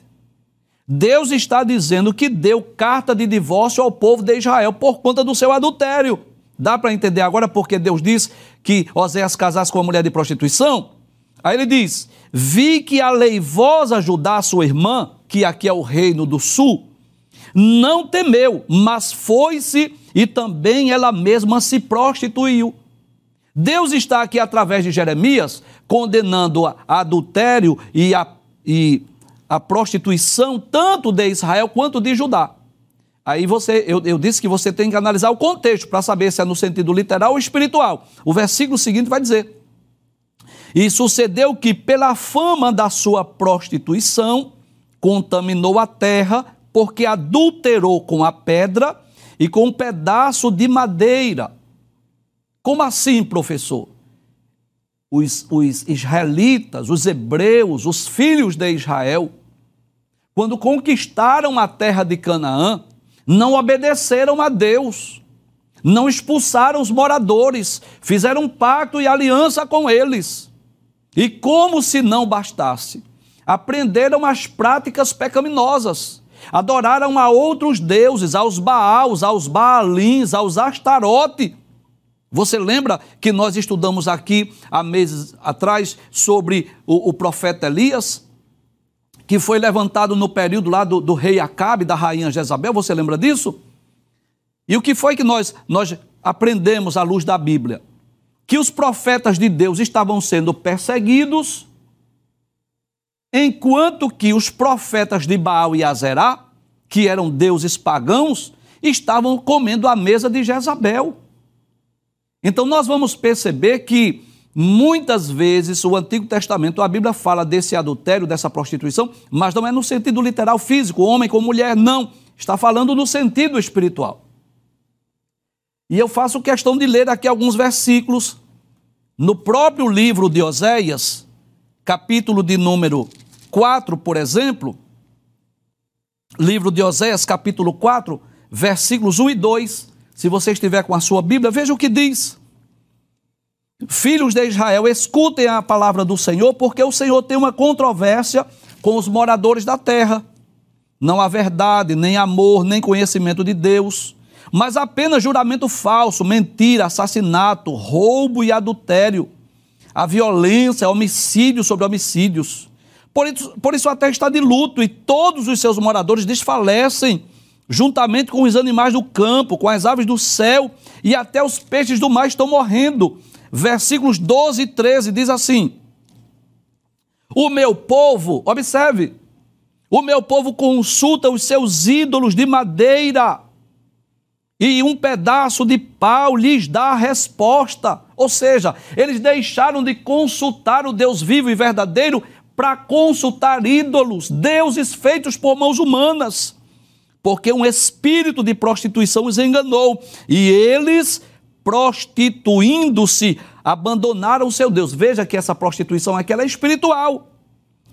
Deus 0.88 1.32
está 1.32 1.64
dizendo 1.64 2.14
que 2.14 2.30
deu 2.30 2.62
carta 2.62 3.16
de 3.16 3.26
divórcio 3.26 3.84
ao 3.84 3.92
povo 3.92 4.24
de 4.24 4.38
Israel 4.38 4.74
por 4.74 5.00
conta 5.00 5.24
do 5.24 5.34
seu 5.36 5.52
adultério. 5.52 6.20
Dá 6.58 6.78
para 6.78 6.94
entender 6.94 7.22
agora 7.22 7.48
porque 7.48 7.80
Deus 7.80 8.02
diz 8.02 8.30
que 8.62 8.88
Oséias 8.94 9.36
casasse 9.36 9.72
com 9.72 9.80
uma 9.80 9.86
mulher 9.86 10.04
de 10.04 10.12
prostituição? 10.12 11.01
Aí 11.44 11.56
ele 11.56 11.66
diz: 11.66 12.10
Vi 12.32 12.82
que 12.82 13.02
a 13.02 13.12
leivosa 13.12 14.02
Judá, 14.02 14.42
sua 14.42 14.66
irmã, 14.66 15.12
que 15.28 15.44
aqui 15.46 15.68
é 15.68 15.74
o 15.74 15.82
reino 15.82 16.26
do 16.26 16.40
sul, 16.40 16.88
não 17.54 18.08
temeu, 18.08 18.64
mas 18.68 19.12
foi-se 19.12 19.94
e 20.14 20.28
também 20.28 20.92
ela 20.92 21.12
mesma 21.12 21.62
se 21.62 21.80
prostituiu. 21.80 22.74
Deus 23.54 23.92
está 23.92 24.22
aqui 24.22 24.40
através 24.40 24.84
de 24.84 24.92
Jeremias 24.92 25.62
condenando 25.88 26.66
a 26.66 26.76
adultério 26.88 27.78
e 27.94 28.16
a, 28.16 28.26
e 28.66 29.02
a 29.50 29.60
prostituição 29.60 30.58
tanto 30.58 31.12
de 31.12 31.28
Israel 31.28 31.68
quanto 31.68 32.00
de 32.00 32.16
Judá. 32.16 32.52
Aí 33.26 33.46
você, 33.46 33.84
eu, 33.88 34.02
eu 34.06 34.18
disse 34.18 34.42
que 34.42 34.48
você 34.48 34.72
tem 34.72 34.90
que 34.90 34.96
analisar 34.96 35.30
o 35.30 35.38
contexto 35.38 35.88
para 35.88 36.02
saber 36.02 36.32
se 36.32 36.42
é 36.42 36.46
no 36.46 36.56
sentido 36.56 36.92
literal 36.94 37.34
ou 37.34 37.38
espiritual. 37.38 38.08
O 38.26 38.34
versículo 38.34 38.78
seguinte 38.78 39.10
vai 39.10 39.20
dizer: 39.20 39.61
e 40.74 40.90
sucedeu 40.90 41.56
que, 41.56 41.74
pela 41.74 42.16
fama 42.16 42.72
da 42.72 42.90
sua 42.90 43.24
prostituição, 43.24 44.54
contaminou 45.00 45.80
a 45.80 45.88
terra, 45.88 46.46
porque 46.72 47.06
adulterou 47.06 48.02
com 48.02 48.24
a 48.24 48.32
pedra 48.32 49.00
e 49.40 49.48
com 49.48 49.66
um 49.66 49.72
pedaço 49.72 50.52
de 50.52 50.68
madeira. 50.68 51.52
Como 52.62 52.84
assim, 52.84 53.24
professor? 53.24 53.90
Os, 55.10 55.46
os 55.50 55.84
israelitas, 55.90 56.90
os 56.90 57.06
hebreus, 57.06 57.86
os 57.86 58.08
filhos 58.08 58.56
de 58.56 58.72
Israel, 58.72 59.32
quando 60.34 60.58
conquistaram 60.58 61.60
a 61.60 61.68
terra 61.68 62.04
de 62.04 62.16
Canaã, 62.16 62.84
não 63.26 63.54
obedeceram 63.54 64.40
a 64.40 64.48
Deus, 64.48 65.22
não 65.84 66.08
expulsaram 66.08 66.80
os 66.80 66.92
moradores, 66.92 67.82
fizeram 68.00 68.44
um 68.44 68.50
pacto 68.50 69.02
e 69.02 69.08
aliança 69.08 69.66
com 69.66 69.90
eles. 69.90 70.51
E 71.16 71.30
como 71.30 71.82
se 71.82 72.02
não 72.02 72.26
bastasse, 72.26 73.04
aprenderam 73.46 74.26
as 74.26 74.48
práticas 74.48 75.12
pecaminosas, 75.12 76.22
adoraram 76.52 77.20
a 77.20 77.30
outros 77.30 77.80
deuses, 77.80 78.34
aos 78.34 78.60
Baals, 78.60 79.22
aos 79.24 79.48
Baalins, 79.48 80.34
aos 80.34 80.58
Astarote. 80.58 81.56
Você 82.32 82.58
lembra 82.58 83.00
que 83.20 83.34
nós 83.34 83.58
estudamos 83.58 84.08
aqui 84.08 84.54
há 84.70 84.82
meses 84.82 85.36
atrás 85.44 85.98
sobre 86.10 86.72
o, 86.88 87.10
o 87.10 87.14
profeta 87.14 87.68
Elias? 87.68 88.26
Que 89.28 89.38
foi 89.38 89.60
levantado 89.60 90.16
no 90.16 90.30
período 90.30 90.70
lá 90.70 90.86
do, 90.86 91.02
do 91.02 91.14
rei 91.14 91.40
Acabe, 91.42 91.84
da 91.84 91.96
rainha 91.96 92.32
Jezabel, 92.32 92.74
você 92.74 92.94
lembra 92.94 93.18
disso? 93.18 93.60
E 94.68 94.78
o 94.78 94.82
que 94.82 94.96
foi 94.96 95.18
que 95.18 95.24
nós, 95.24 95.54
nós 95.68 95.98
aprendemos 96.24 96.96
à 96.96 97.04
luz 97.04 97.26
da 97.26 97.38
Bíblia? 97.38 97.82
Que 98.46 98.58
os 98.58 98.70
profetas 98.70 99.40
de 99.40 99.48
Deus 99.48 99.80
estavam 99.80 100.20
sendo 100.20 100.54
perseguidos 100.54 101.68
enquanto 103.34 104.10
que 104.10 104.34
os 104.34 104.50
profetas 104.50 105.26
de 105.26 105.38
Baal 105.38 105.76
e 105.76 105.84
Azerá, 105.84 106.48
que 106.90 107.08
eram 107.08 107.30
deuses 107.30 107.78
pagãos, 107.78 108.54
estavam 108.84 109.38
comendo 109.38 109.88
à 109.88 109.96
mesa 109.96 110.30
de 110.30 110.44
Jezabel. 110.44 111.18
Então 112.44 112.66
nós 112.66 112.88
vamos 112.88 113.16
perceber 113.16 113.80
que 113.80 114.26
muitas 114.54 115.30
vezes 115.30 115.86
o 115.86 115.96
Antigo 115.96 116.26
Testamento, 116.26 116.82
a 116.82 116.88
Bíblia 116.88 117.14
fala 117.14 117.46
desse 117.46 117.76
adultério, 117.76 118.28
dessa 118.28 118.50
prostituição, 118.50 119.12
mas 119.30 119.54
não 119.54 119.66
é 119.66 119.72
no 119.72 119.84
sentido 119.84 120.22
literal 120.22 120.58
físico, 120.58 121.04
homem 121.04 121.30
com 121.30 121.40
mulher, 121.40 121.76
não. 121.76 122.12
Está 122.38 122.58
falando 122.58 122.96
no 122.96 123.06
sentido 123.08 123.58
espiritual. 123.58 124.26
E 125.92 126.00
eu 126.00 126.08
faço 126.08 126.42
questão 126.42 126.78
de 126.78 126.88
ler 126.88 127.10
aqui 127.10 127.28
alguns 127.28 127.54
versículos 127.54 128.38
no 129.18 129.36
próprio 129.36 129.90
livro 129.90 130.30
de 130.30 130.42
Oséias, 130.42 131.28
capítulo 131.84 132.42
de 132.42 132.56
número 132.56 133.10
4, 133.50 133.98
por 133.98 134.16
exemplo, 134.16 134.78
livro 136.40 136.72
de 136.72 136.82
Oséias, 136.82 137.26
capítulo 137.26 137.74
4, 137.74 138.22
versículos 138.50 139.20
1 139.20 139.32
e 139.32 139.36
2. 139.36 139.90
Se 140.16 140.30
você 140.30 140.54
estiver 140.54 140.82
com 140.86 140.96
a 140.96 141.02
sua 141.02 141.22
Bíblia, 141.22 141.52
veja 141.52 141.74
o 141.74 141.78
que 141.78 141.90
diz. 141.90 142.40
Filhos 143.90 144.34
de 144.34 144.46
Israel, 144.46 144.88
escutem 144.88 145.48
a 145.48 145.62
palavra 145.62 146.06
do 146.06 146.18
Senhor, 146.18 146.54
porque 146.54 146.82
o 146.82 146.92
Senhor 146.94 147.22
tem 147.24 147.36
uma 147.36 147.52
controvérsia 147.52 148.46
com 148.82 148.96
os 148.96 149.10
moradores 149.10 149.66
da 149.66 149.78
terra. 149.78 150.24
Não 151.02 151.20
há 151.20 151.28
verdade, 151.28 151.98
nem 151.98 152.16
amor, 152.16 152.64
nem 152.64 152.80
conhecimento 152.80 153.44
de 153.44 153.54
Deus, 153.54 154.16
mas 154.52 154.76
apenas 154.76 155.24
juramento 155.24 155.70
falso, 155.70 156.26
mentira, 156.26 156.86
assassinato, 156.86 157.72
roubo 157.74 158.44
e 158.44 158.52
adultério. 158.52 159.30
A 159.96 160.06
violência, 160.06 160.90
homicídio 160.90 161.64
sobre 161.64 161.86
homicídios. 161.86 162.70
Por 163.14 163.28
isso, 163.28 163.54
por 163.62 163.74
isso 163.74 163.88
até 163.88 164.10
está 164.10 164.30
de 164.30 164.40
luto 164.40 164.84
e 164.84 164.88
todos 164.88 165.48
os 165.48 165.60
seus 165.60 165.78
moradores 165.78 166.26
desfalecem, 166.26 167.26
juntamente 167.70 168.32
com 168.32 168.44
os 168.44 168.56
animais 168.56 168.94
do 168.94 169.04
campo, 169.04 169.58
com 169.58 169.70
as 169.70 169.86
aves 169.86 170.06
do 170.06 170.18
céu 170.18 170.72
e 171.04 171.16
até 171.16 171.42
os 171.42 171.58
peixes 171.58 172.00
do 172.00 172.10
mar 172.10 172.28
estão 172.28 172.48
morrendo. 172.48 173.20
Versículos 173.52 174.18
12 174.18 174.62
e 174.62 174.68
13 174.68 175.12
diz 175.12 175.30
assim: 175.30 175.74
O 177.36 177.50
meu 177.50 177.76
povo, 177.76 178.42
observe, 178.46 179.14
o 179.90 180.02
meu 180.02 180.22
povo 180.22 180.54
consulta 180.54 181.30
os 181.30 181.44
seus 181.44 181.88
ídolos 181.88 182.34
de 182.34 182.46
madeira 182.46 183.42
e 184.62 184.84
um 184.84 184.96
pedaço 184.96 185.66
de 185.66 185.80
pau 185.80 186.36
lhes 186.36 186.68
dá 186.68 186.92
a 186.92 186.96
resposta. 186.96 188.00
Ou 188.16 188.30
seja, 188.30 188.76
eles 188.96 189.20
deixaram 189.20 189.84
de 189.84 189.96
consultar 189.96 190.86
o 190.86 190.94
Deus 190.94 191.20
vivo 191.20 191.50
e 191.50 191.56
verdadeiro 191.56 192.22
para 192.56 192.78
consultar 192.78 193.66
ídolos, 193.66 194.30
deuses 194.30 194.94
feitos 194.94 195.36
por 195.36 195.56
mãos 195.56 195.80
humanas, 195.80 196.56
porque 197.24 197.52
um 197.52 197.66
espírito 197.66 198.44
de 198.44 198.54
prostituição 198.54 199.26
os 199.26 199.40
enganou 199.40 200.00
e 200.30 200.50
eles, 200.50 201.24
prostituindo-se, 201.64 203.40
abandonaram 203.64 204.46
o 204.46 204.52
seu 204.52 204.70
Deus. 204.70 204.94
Veja 204.94 205.26
que 205.26 205.38
essa 205.38 205.56
prostituição 205.56 206.16
aqui 206.16 206.34
é 206.34 206.46
espiritual. 206.46 207.30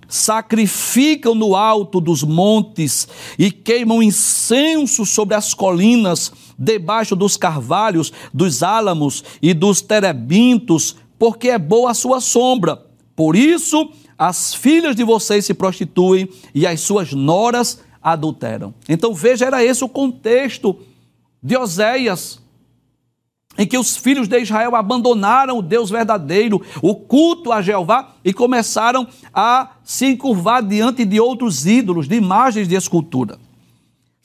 Sacrificam 0.06 1.34
no 1.34 1.56
alto 1.56 1.98
dos 1.98 2.22
montes 2.22 3.08
e 3.38 3.50
queimam 3.50 4.02
incenso 4.02 5.06
sobre 5.06 5.34
as 5.34 5.54
colinas, 5.54 6.32
debaixo 6.58 7.14
dos 7.14 7.36
carvalhos, 7.36 8.12
dos 8.34 8.62
álamos 8.62 9.22
e 9.40 9.54
dos 9.54 9.80
terebintos, 9.80 10.96
porque 11.18 11.50
é 11.50 11.58
boa 11.58 11.92
a 11.92 11.94
sua 11.94 12.20
sombra. 12.20 12.84
Por 13.14 13.36
isso, 13.36 13.90
as 14.18 14.54
filhas 14.54 14.96
de 14.96 15.04
vocês 15.04 15.44
se 15.44 15.54
prostituem 15.54 16.28
e 16.54 16.66
as 16.66 16.80
suas 16.80 17.12
noras 17.12 17.80
adulteram. 18.02 18.74
Então 18.88 19.14
veja, 19.14 19.46
era 19.46 19.62
esse 19.64 19.84
o 19.84 19.88
contexto 19.88 20.78
de 21.42 21.56
Oséias, 21.56 22.40
em 23.56 23.66
que 23.66 23.78
os 23.78 23.96
filhos 23.96 24.28
de 24.28 24.40
Israel 24.40 24.76
abandonaram 24.76 25.58
o 25.58 25.62
Deus 25.62 25.90
verdadeiro, 25.90 26.62
o 26.80 26.94
culto 26.94 27.52
a 27.52 27.60
Jeová 27.60 28.14
e 28.24 28.32
começaram 28.32 29.06
a 29.32 29.72
se 29.82 30.06
encurvar 30.06 30.62
diante 30.62 31.04
de 31.04 31.18
outros 31.18 31.66
ídolos, 31.66 32.06
de 32.06 32.14
imagens 32.14 32.68
de 32.68 32.76
escultura. 32.76 33.38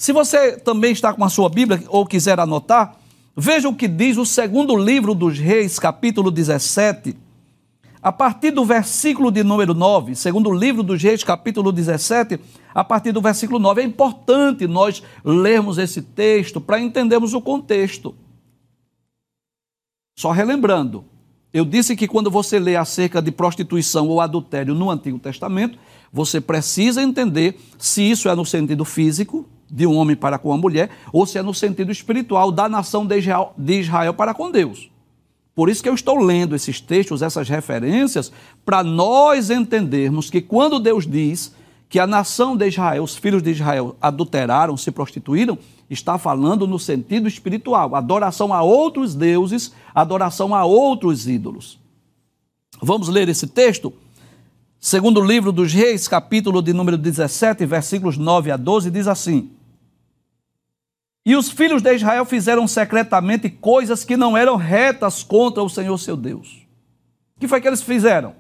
Se 0.04 0.12
você 0.12 0.58
também 0.58 0.92
está 0.92 1.14
com 1.14 1.24
a 1.24 1.30
sua 1.30 1.48
Bíblia 1.48 1.82
ou 1.88 2.06
quiser 2.06 2.38
anotar, 2.38 2.98
veja 3.38 3.70
o 3.70 3.74
que 3.74 3.88
diz 3.88 4.18
o 4.18 4.26
segundo 4.26 4.76
livro 4.76 5.16
dos 5.16 5.40
Reis, 5.40 5.80
capítulo 5.80 6.30
17, 6.30 7.16
a 8.02 8.12
partir 8.12 8.52
do 8.52 8.66
versículo 8.66 9.32
de 9.32 9.46
número 9.46 9.74
9, 9.74 10.14
segundo 10.14 10.52
livro 10.52 10.84
dos 10.84 11.02
Reis, 11.02 11.24
capítulo 11.24 11.72
17, 11.72 12.38
a 12.76 12.84
partir 12.84 13.14
do 13.14 13.22
versículo 13.22 13.58
9. 13.60 13.82
É 13.82 13.86
importante 13.86 14.68
nós 14.68 15.02
lermos 15.24 15.78
esse 15.78 16.02
texto 16.02 16.60
para 16.60 16.82
entendermos 16.82 17.34
o 17.34 17.40
contexto. 17.40 18.14
Só 20.20 20.32
relembrando, 20.32 21.06
eu 21.54 21.64
disse 21.64 21.96
que 21.96 22.10
quando 22.10 22.30
você 22.30 22.60
lê 22.60 22.76
acerca 22.76 23.22
de 23.22 23.32
prostituição 23.32 24.10
ou 24.10 24.20
adultério 24.20 24.76
no 24.76 24.92
Antigo 24.92 25.18
Testamento, 25.18 25.80
você 26.12 26.42
precisa 26.42 27.02
entender 27.02 27.58
se 27.78 28.02
isso 28.02 28.28
é 28.28 28.36
no 28.36 28.46
sentido 28.46 28.84
físico, 28.84 29.48
de 29.70 29.88
um 29.88 29.96
homem 29.96 30.16
para 30.16 30.38
com 30.38 30.54
a 30.54 30.58
mulher, 30.58 30.90
ou 31.12 31.26
se 31.26 31.38
é 31.38 31.42
no 31.42 31.54
sentido 31.54 31.92
espiritual 31.92 32.52
da 32.52 32.70
nação 32.70 33.06
de 33.06 33.80
Israel, 33.80 34.14
para 34.14 34.34
com 34.34 34.52
Deus. 34.52 34.90
Por 35.56 35.70
isso 35.70 35.84
que 35.84 35.90
eu 35.90 35.94
estou 35.94 36.18
lendo 36.18 36.56
esses 36.56 36.82
textos, 36.82 37.22
essas 37.22 37.48
referências, 37.48 38.32
para 38.66 38.84
nós 38.84 39.50
entendermos 39.50 40.30
que 40.30 40.42
quando 40.42 40.80
Deus 40.80 41.06
diz 41.06 41.54
que 41.88 42.00
a 42.00 42.08
nação 42.08 42.58
de 42.58 42.68
Israel, 42.68 43.04
os 43.04 43.16
filhos 43.16 43.44
de 43.44 43.52
Israel, 43.52 43.96
adulteraram, 44.02 44.76
se 44.76 44.90
prostituíram, 44.90 45.60
está 45.88 46.18
falando 46.18 46.66
no 46.66 46.80
sentido 46.80 47.28
espiritual, 47.28 47.96
adoração 47.96 48.52
a 48.52 48.64
outros 48.64 49.14
deuses, 49.14 49.72
adoração 49.94 50.56
a 50.56 50.66
outros 50.66 51.28
ídolos. 51.28 51.80
Vamos 52.82 53.10
ler 53.10 53.30
esse 53.30 53.46
texto? 53.46 53.94
Segundo 54.86 55.22
o 55.22 55.26
livro 55.26 55.54
dos 55.54 55.72
Reis, 55.72 56.10
capítulo 56.10 56.62
de 56.62 56.74
número 56.74 56.98
17, 56.98 57.66
versículos 57.66 58.18
9 58.18 58.52
a 58.52 58.58
12, 58.58 58.92
diz 58.92 59.08
assim: 59.08 59.50
e 61.26 61.38
os 61.38 61.50
filhos 61.50 61.82
de 61.82 61.96
Israel 61.96 62.26
fizeram 62.26 62.68
secretamente 62.68 63.50
coisas 63.50 64.04
que 64.04 64.18
não 64.18 64.36
eram 64.36 64.58
retas 64.58 65.24
contra 65.24 65.64
o 65.64 65.70
Senhor 65.70 65.98
seu 65.98 66.18
Deus. 66.18 66.68
O 67.38 67.40
que 67.40 67.48
foi 67.48 67.62
que 67.62 67.68
eles 67.70 67.82
fizeram? 67.82 68.36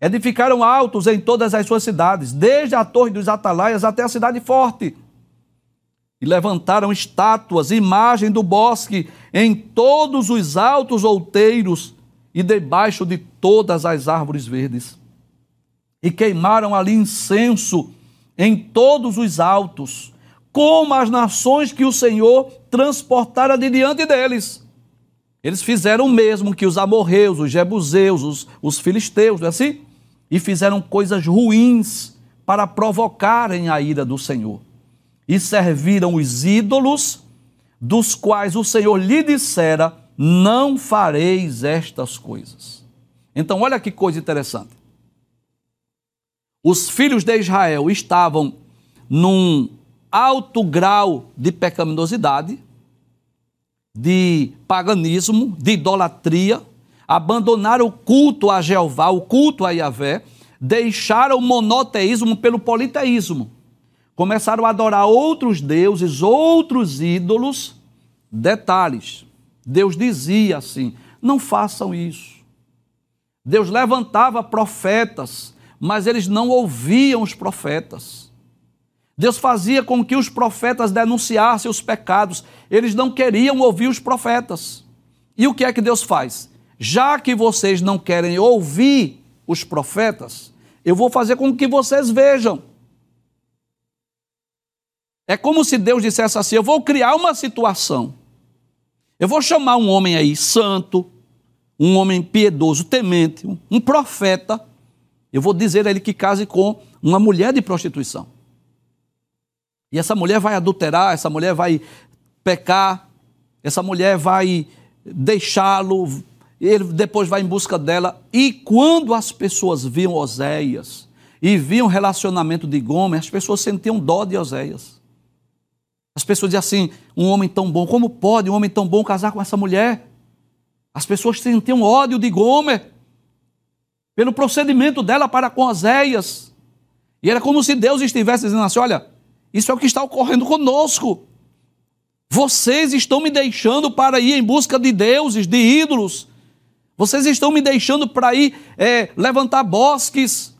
Edificaram 0.00 0.64
altos 0.64 1.06
em 1.06 1.20
todas 1.20 1.54
as 1.54 1.64
suas 1.64 1.84
cidades, 1.84 2.32
desde 2.32 2.74
a 2.74 2.84
torre 2.84 3.12
dos 3.12 3.28
atalaias 3.28 3.84
até 3.84 4.02
a 4.02 4.08
cidade 4.08 4.40
forte. 4.40 4.96
E 6.20 6.26
levantaram 6.26 6.90
estátuas, 6.90 7.70
imagem 7.70 8.32
do 8.32 8.42
bosque, 8.42 9.08
em 9.32 9.54
todos 9.54 10.30
os 10.30 10.56
altos 10.56 11.04
outeiros 11.04 11.94
e 12.34 12.42
debaixo 12.42 13.06
de 13.06 13.18
todas 13.18 13.86
as 13.86 14.08
árvores 14.08 14.44
verdes. 14.48 14.98
E 16.02 16.10
queimaram 16.10 16.74
ali 16.74 16.92
incenso 16.92 17.90
em 18.36 18.56
todos 18.56 19.18
os 19.18 19.38
altos 19.38 20.12
como 20.52 20.94
as 20.94 21.10
nações 21.10 21.72
que 21.72 21.84
o 21.84 21.92
Senhor 21.92 22.50
transportara 22.70 23.56
de 23.56 23.70
diante 23.70 24.04
deles. 24.06 24.66
Eles 25.42 25.62
fizeram 25.62 26.06
o 26.06 26.10
mesmo 26.10 26.54
que 26.54 26.66
os 26.66 26.76
amorreus, 26.76 27.38
os 27.38 27.50
jebuseus, 27.50 28.22
os, 28.22 28.48
os 28.60 28.78
filisteus, 28.78 29.40
não 29.40 29.46
é 29.46 29.48
assim? 29.48 29.80
E 30.30 30.38
fizeram 30.38 30.82
coisas 30.82 31.26
ruins 31.26 32.16
para 32.44 32.66
provocarem 32.66 33.68
a 33.68 33.80
ira 33.80 34.04
do 34.04 34.18
Senhor. 34.18 34.60
E 35.26 35.38
serviram 35.38 36.14
os 36.14 36.44
ídolos, 36.44 37.22
dos 37.80 38.14
quais 38.14 38.56
o 38.56 38.64
Senhor 38.64 38.96
lhe 38.96 39.22
dissera: 39.22 39.96
Não 40.18 40.76
fareis 40.76 41.64
estas 41.64 42.18
coisas. 42.18 42.84
Então, 43.34 43.60
olha 43.62 43.80
que 43.80 43.90
coisa 43.90 44.18
interessante. 44.18 44.79
Os 46.62 46.90
filhos 46.90 47.24
de 47.24 47.36
Israel 47.38 47.90
estavam 47.90 48.54
num 49.08 49.68
alto 50.10 50.62
grau 50.62 51.30
de 51.36 51.50
pecaminosidade, 51.50 52.58
de 53.96 54.52
paganismo, 54.68 55.56
de 55.58 55.72
idolatria, 55.72 56.62
abandonaram 57.08 57.86
o 57.86 57.92
culto 57.92 58.50
a 58.50 58.60
Jeová, 58.60 59.08
o 59.08 59.22
culto 59.22 59.64
a 59.64 59.70
Yahvé, 59.70 60.22
deixaram 60.60 61.38
o 61.38 61.40
monoteísmo 61.40 62.36
pelo 62.36 62.58
politeísmo. 62.58 63.50
Começaram 64.14 64.66
a 64.66 64.68
adorar 64.68 65.06
outros 65.06 65.60
deuses, 65.60 66.22
outros 66.22 67.00
ídolos. 67.00 67.74
Detalhes: 68.30 69.24
Deus 69.66 69.96
dizia 69.96 70.58
assim: 70.58 70.94
não 71.22 71.38
façam 71.38 71.94
isso. 71.94 72.38
Deus 73.44 73.70
levantava 73.70 74.42
profetas, 74.42 75.54
mas 75.80 76.06
eles 76.06 76.28
não 76.28 76.50
ouviam 76.50 77.22
os 77.22 77.32
profetas. 77.32 78.30
Deus 79.16 79.38
fazia 79.38 79.82
com 79.82 80.04
que 80.04 80.14
os 80.14 80.28
profetas 80.28 80.92
denunciassem 80.92 81.70
os 81.70 81.80
pecados. 81.80 82.44
Eles 82.70 82.94
não 82.94 83.10
queriam 83.10 83.58
ouvir 83.60 83.88
os 83.88 83.98
profetas. 83.98 84.84
E 85.36 85.46
o 85.46 85.54
que 85.54 85.64
é 85.64 85.72
que 85.72 85.80
Deus 85.80 86.02
faz? 86.02 86.50
Já 86.78 87.18
que 87.18 87.34
vocês 87.34 87.80
não 87.80 87.98
querem 87.98 88.38
ouvir 88.38 89.24
os 89.46 89.64
profetas, 89.64 90.52
eu 90.84 90.94
vou 90.94 91.10
fazer 91.10 91.36
com 91.36 91.56
que 91.56 91.66
vocês 91.66 92.10
vejam. 92.10 92.62
É 95.26 95.36
como 95.36 95.64
se 95.64 95.78
Deus 95.78 96.02
dissesse 96.02 96.38
assim: 96.38 96.56
eu 96.56 96.62
vou 96.62 96.82
criar 96.82 97.14
uma 97.14 97.34
situação. 97.34 98.14
Eu 99.18 99.28
vou 99.28 99.42
chamar 99.42 99.76
um 99.76 99.88
homem 99.88 100.16
aí 100.16 100.34
santo, 100.34 101.10
um 101.78 101.96
homem 101.96 102.22
piedoso, 102.22 102.84
temente, 102.84 103.46
um 103.70 103.80
profeta. 103.80 104.69
Eu 105.32 105.40
vou 105.40 105.54
dizer 105.54 105.86
a 105.86 105.90
ele 105.90 106.00
que 106.00 106.12
case 106.12 106.44
com 106.44 106.80
uma 107.02 107.18
mulher 107.18 107.52
de 107.52 107.62
prostituição. 107.62 108.26
E 109.92 109.98
essa 109.98 110.14
mulher 110.14 110.38
vai 110.38 110.54
adulterar, 110.54 111.14
essa 111.14 111.28
mulher 111.28 111.54
vai 111.54 111.80
pecar, 112.44 113.08
essa 113.62 113.82
mulher 113.82 114.16
vai 114.16 114.66
deixá-lo, 115.04 116.22
ele 116.60 116.84
depois 116.84 117.28
vai 117.28 117.40
em 117.40 117.46
busca 117.46 117.78
dela. 117.78 118.20
E 118.32 118.52
quando 118.52 119.14
as 119.14 119.32
pessoas 119.32 119.84
viam 119.84 120.14
Oséias 120.14 121.08
e 121.42 121.56
viam 121.56 121.86
o 121.86 121.90
relacionamento 121.90 122.66
de 122.66 122.80
Gomer, 122.80 123.20
as 123.20 123.30
pessoas 123.30 123.60
sentiam 123.60 123.98
dó 123.98 124.24
de 124.24 124.36
Oséias. 124.36 125.00
As 126.14 126.24
pessoas 126.24 126.50
diziam 126.50 126.60
assim: 126.60 126.90
um 127.16 127.26
homem 127.26 127.48
tão 127.48 127.70
bom, 127.70 127.86
como 127.86 128.10
pode 128.10 128.50
um 128.50 128.54
homem 128.54 128.70
tão 128.70 128.86
bom 128.86 129.02
casar 129.02 129.32
com 129.32 129.40
essa 129.40 129.56
mulher? 129.56 130.08
As 130.92 131.06
pessoas 131.06 131.40
sentiam 131.40 131.82
ódio 131.82 132.18
de 132.18 132.28
Gomer 132.30 132.92
pelo 134.20 134.34
procedimento 134.34 135.02
dela 135.02 135.26
para 135.26 135.48
com 135.48 135.62
Oséias. 135.62 136.52
E 137.22 137.30
era 137.30 137.40
como 137.40 137.64
se 137.64 137.74
Deus 137.74 138.02
estivesse 138.02 138.44
dizendo 138.44 138.62
assim: 138.62 138.78
olha, 138.78 139.06
isso 139.50 139.72
é 139.72 139.74
o 139.74 139.78
que 139.78 139.86
está 139.86 140.02
ocorrendo 140.02 140.44
conosco. 140.44 141.26
Vocês 142.28 142.92
estão 142.92 143.18
me 143.22 143.30
deixando 143.30 143.90
para 143.90 144.20
ir 144.20 144.34
em 144.34 144.42
busca 144.42 144.78
de 144.78 144.92
deuses, 144.92 145.46
de 145.46 145.56
ídolos. 145.56 146.28
Vocês 146.98 147.24
estão 147.24 147.50
me 147.50 147.62
deixando 147.62 148.06
para 148.06 148.34
ir 148.34 148.54
é, 148.76 149.08
levantar 149.16 149.62
bosques, 149.62 150.54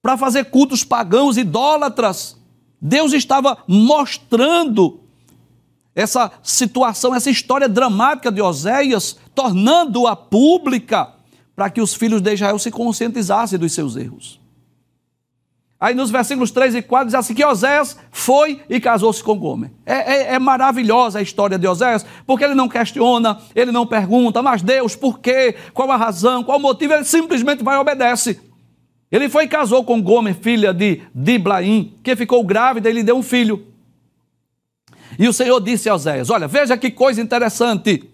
para 0.00 0.16
fazer 0.16 0.46
cultos 0.46 0.82
pagãos, 0.82 1.36
idólatras. 1.36 2.38
Deus 2.80 3.12
estava 3.12 3.58
mostrando 3.68 5.00
essa 5.94 6.32
situação, 6.42 7.14
essa 7.14 7.28
história 7.28 7.68
dramática 7.68 8.32
de 8.32 8.40
Oséias, 8.40 9.18
tornando-a 9.34 10.16
pública, 10.16 11.15
para 11.56 11.70
que 11.70 11.80
os 11.80 11.94
filhos 11.94 12.20
de 12.20 12.34
Israel 12.34 12.58
se 12.58 12.70
conscientizassem 12.70 13.58
dos 13.58 13.72
seus 13.72 13.96
erros. 13.96 14.38
Aí 15.78 15.94
nos 15.94 16.10
versículos 16.10 16.50
3 16.50 16.76
e 16.76 16.82
4 16.82 17.06
diz 17.06 17.14
assim 17.14 17.34
que 17.34 17.44
Oséias 17.44 17.98
foi 18.10 18.62
e 18.68 18.80
casou-se 18.80 19.22
com 19.22 19.38
Gomer. 19.38 19.70
É, 19.84 19.94
é, 19.94 20.34
é, 20.34 20.38
maravilhosa 20.38 21.18
a 21.18 21.22
história 21.22 21.58
de 21.58 21.66
Oséias, 21.66 22.04
porque 22.26 22.44
ele 22.44 22.54
não 22.54 22.68
questiona, 22.68 23.38
ele 23.54 23.70
não 23.70 23.86
pergunta, 23.86 24.42
mas 24.42 24.62
Deus, 24.62 24.96
por 24.96 25.18
quê? 25.18 25.54
Qual 25.74 25.90
a 25.90 25.96
razão? 25.96 26.42
Qual 26.42 26.58
o 26.58 26.62
motivo? 26.62 26.94
Ele 26.94 27.04
simplesmente 27.04 27.62
vai 27.62 27.76
e 27.76 27.80
obedece. 27.80 28.40
Ele 29.12 29.28
foi 29.28 29.44
e 29.44 29.48
casou 29.48 29.84
com 29.84 30.02
Gomer, 30.02 30.34
filha 30.34 30.72
de 30.72 31.02
Diblaim, 31.14 31.94
que 32.02 32.16
ficou 32.16 32.42
grávida 32.42 32.88
e 32.88 32.92
lhe 32.92 33.02
deu 33.02 33.16
um 33.16 33.22
filho. 33.22 33.66
E 35.18 35.28
o 35.28 35.32
Senhor 35.32 35.60
disse 35.60 35.88
a 35.88 35.94
Oséias: 35.94 36.30
Olha, 36.30 36.48
veja 36.48 36.76
que 36.76 36.90
coisa 36.90 37.20
interessante. 37.20 38.10